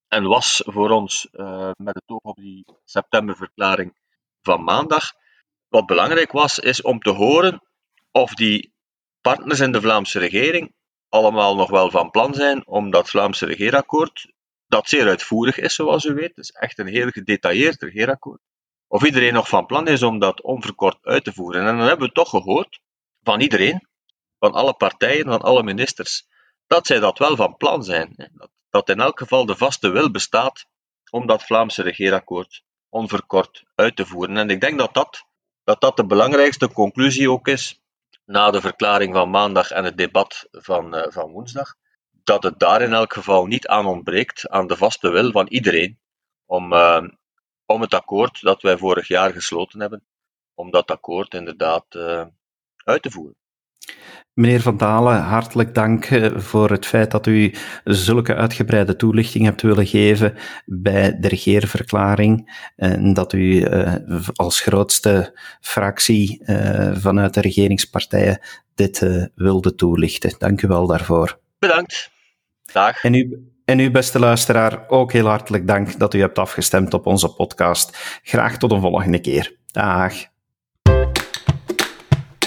en 0.09 0.25
was 0.25 0.63
voor 0.65 0.91
ons 0.91 1.29
uh, 1.33 1.71
met 1.77 1.95
het 1.95 2.05
oog 2.07 2.21
op 2.23 2.37
die 2.37 2.67
septemberverklaring 2.85 3.95
van 4.43 4.65
maandag, 4.65 5.13
wat 5.69 5.87
belangrijk 5.87 6.33
was, 6.33 6.59
is 6.59 6.83
om 6.83 7.01
te 7.01 7.11
horen 7.11 7.63
of 8.11 8.35
die 8.35 8.73
partners 9.21 9.61
in 9.61 9.73
de 9.73 9.81
Vlaamse 9.81 10.19
regering 10.19 10.73
allemaal 11.13 11.57
nog 11.57 11.71
wel 11.71 11.91
van 11.91 12.11
plan 12.11 12.35
zijn 12.35 12.67
om 12.67 12.91
dat 12.91 13.11
Vlaamse 13.11 13.47
regeerakkoord, 13.47 14.33
dat 14.67 14.89
zeer 14.89 15.09
uitvoerig 15.09 15.59
is, 15.59 15.75
zoals 15.75 16.05
u 16.05 16.15
weet, 16.15 16.37
is 16.39 16.51
echt 16.51 16.79
een 16.79 16.87
heel 16.87 17.09
gedetailleerd 17.09 17.83
regeerakkoord, 17.83 18.41
of 18.87 19.05
iedereen 19.05 19.33
nog 19.33 19.49
van 19.49 19.67
plan 19.67 19.89
is 19.89 20.03
om 20.03 20.19
dat 20.19 20.43
onverkort 20.43 20.99
uit 21.03 21.25
te 21.25 21.33
voeren. 21.33 21.67
En 21.67 21.77
dan 21.77 21.87
hebben 21.87 22.09
we 22.09 22.15
toch 22.15 22.31
gehoord 22.31 22.81
van 23.23 23.41
iedereen, 23.41 23.89
van 24.39 24.53
alle 24.53 24.75
partijen, 24.75 25.25
van 25.25 25.41
alle 25.41 25.63
ministers, 25.63 26.27
dat 26.67 26.87
zij 26.87 27.01
dat 27.01 27.19
wel 27.19 27.37
van 27.37 27.57
plan 27.57 27.85
zijn. 27.85 28.31
Dat, 28.33 28.51
dat 28.71 28.89
in 28.89 29.01
elk 29.01 29.19
geval 29.19 29.47
de 29.47 29.57
vaste 29.57 29.89
wil 29.89 30.11
bestaat 30.11 30.67
om 31.11 31.27
dat 31.27 31.43
Vlaamse 31.43 31.83
regeerakkoord 31.83 32.63
onverkort 32.89 33.65
uit 33.75 33.97
te 33.97 34.07
voeren. 34.07 34.37
En 34.37 34.51
ik 34.51 34.61
denk 34.61 34.79
dat 34.79 34.95
dat, 34.95 35.25
dat, 35.65 35.81
dat 35.81 35.97
de 35.97 36.07
belangrijkste 36.07 36.73
conclusie 36.73 37.31
ook 37.31 37.49
is 37.49 37.82
na 38.25 38.51
de 38.51 38.61
verklaring 38.61 39.15
van 39.15 39.31
maandag 39.31 39.71
en 39.71 39.85
het 39.85 39.97
debat 39.97 40.49
van, 40.51 40.97
uh, 40.97 41.03
van 41.09 41.31
woensdag, 41.31 41.75
dat 42.11 42.43
het 42.43 42.59
daar 42.59 42.83
in 42.83 42.93
elk 42.93 43.13
geval 43.13 43.47
niet 43.47 43.67
aan 43.67 43.87
ontbreekt, 43.87 44.49
aan 44.49 44.67
de 44.67 44.77
vaste 44.77 45.11
wil 45.11 45.31
van 45.31 45.47
iedereen, 45.47 46.01
om, 46.47 46.73
uh, 46.73 47.09
om 47.67 47.81
het 47.81 47.95
akkoord 47.95 48.41
dat 48.41 48.63
wij 48.63 48.79
vorig 48.79 49.09
jaar 49.09 49.33
gesloten 49.33 49.81
hebben, 49.81 50.07
om 50.55 50.71
dat 50.71 50.91
akkoord 50.91 51.35
inderdaad 51.35 51.95
uh, 51.95 52.27
uit 52.77 53.03
te 53.03 53.11
voeren. 53.11 53.37
Meneer 54.35 54.61
Van 54.61 54.77
Dalen, 54.77 55.21
hartelijk 55.21 55.75
dank 55.75 56.09
voor 56.37 56.71
het 56.71 56.87
feit 56.87 57.11
dat 57.11 57.27
u 57.27 57.55
zulke 57.85 58.35
uitgebreide 58.35 58.97
toelichting 58.97 59.45
hebt 59.45 59.63
willen 59.63 59.87
geven 59.87 60.35
bij 60.67 61.19
de 61.21 61.29
regeerverklaring 61.29 62.61
en 62.77 63.15
dat 63.15 63.33
u 63.33 63.67
als 64.35 64.61
grootste 64.61 65.39
fractie 65.61 66.43
vanuit 66.93 67.35
de 67.35 67.41
regeringspartijen 67.41 68.41
dit 68.75 69.31
wilde 69.35 69.75
toelichten. 69.75 70.35
Dank 70.39 70.63
u 70.63 70.69
wel 70.69 70.87
daarvoor. 70.87 71.39
Bedankt. 71.59 72.11
Dag. 72.73 73.05
En 73.05 73.15
u, 73.15 73.53
en 73.65 73.79
u, 73.79 73.91
beste 73.91 74.19
luisteraar, 74.19 74.89
ook 74.89 75.13
heel 75.13 75.27
hartelijk 75.27 75.67
dank 75.67 75.99
dat 75.99 76.15
u 76.15 76.21
hebt 76.21 76.39
afgestemd 76.39 76.95
op 76.95 77.07
onze 77.07 77.35
podcast. 77.35 78.21
Graag 78.23 78.59
tot 78.59 78.73
een 78.73 78.81
volgende 78.81 79.21
keer. 79.21 79.57
Dag. 79.67 80.32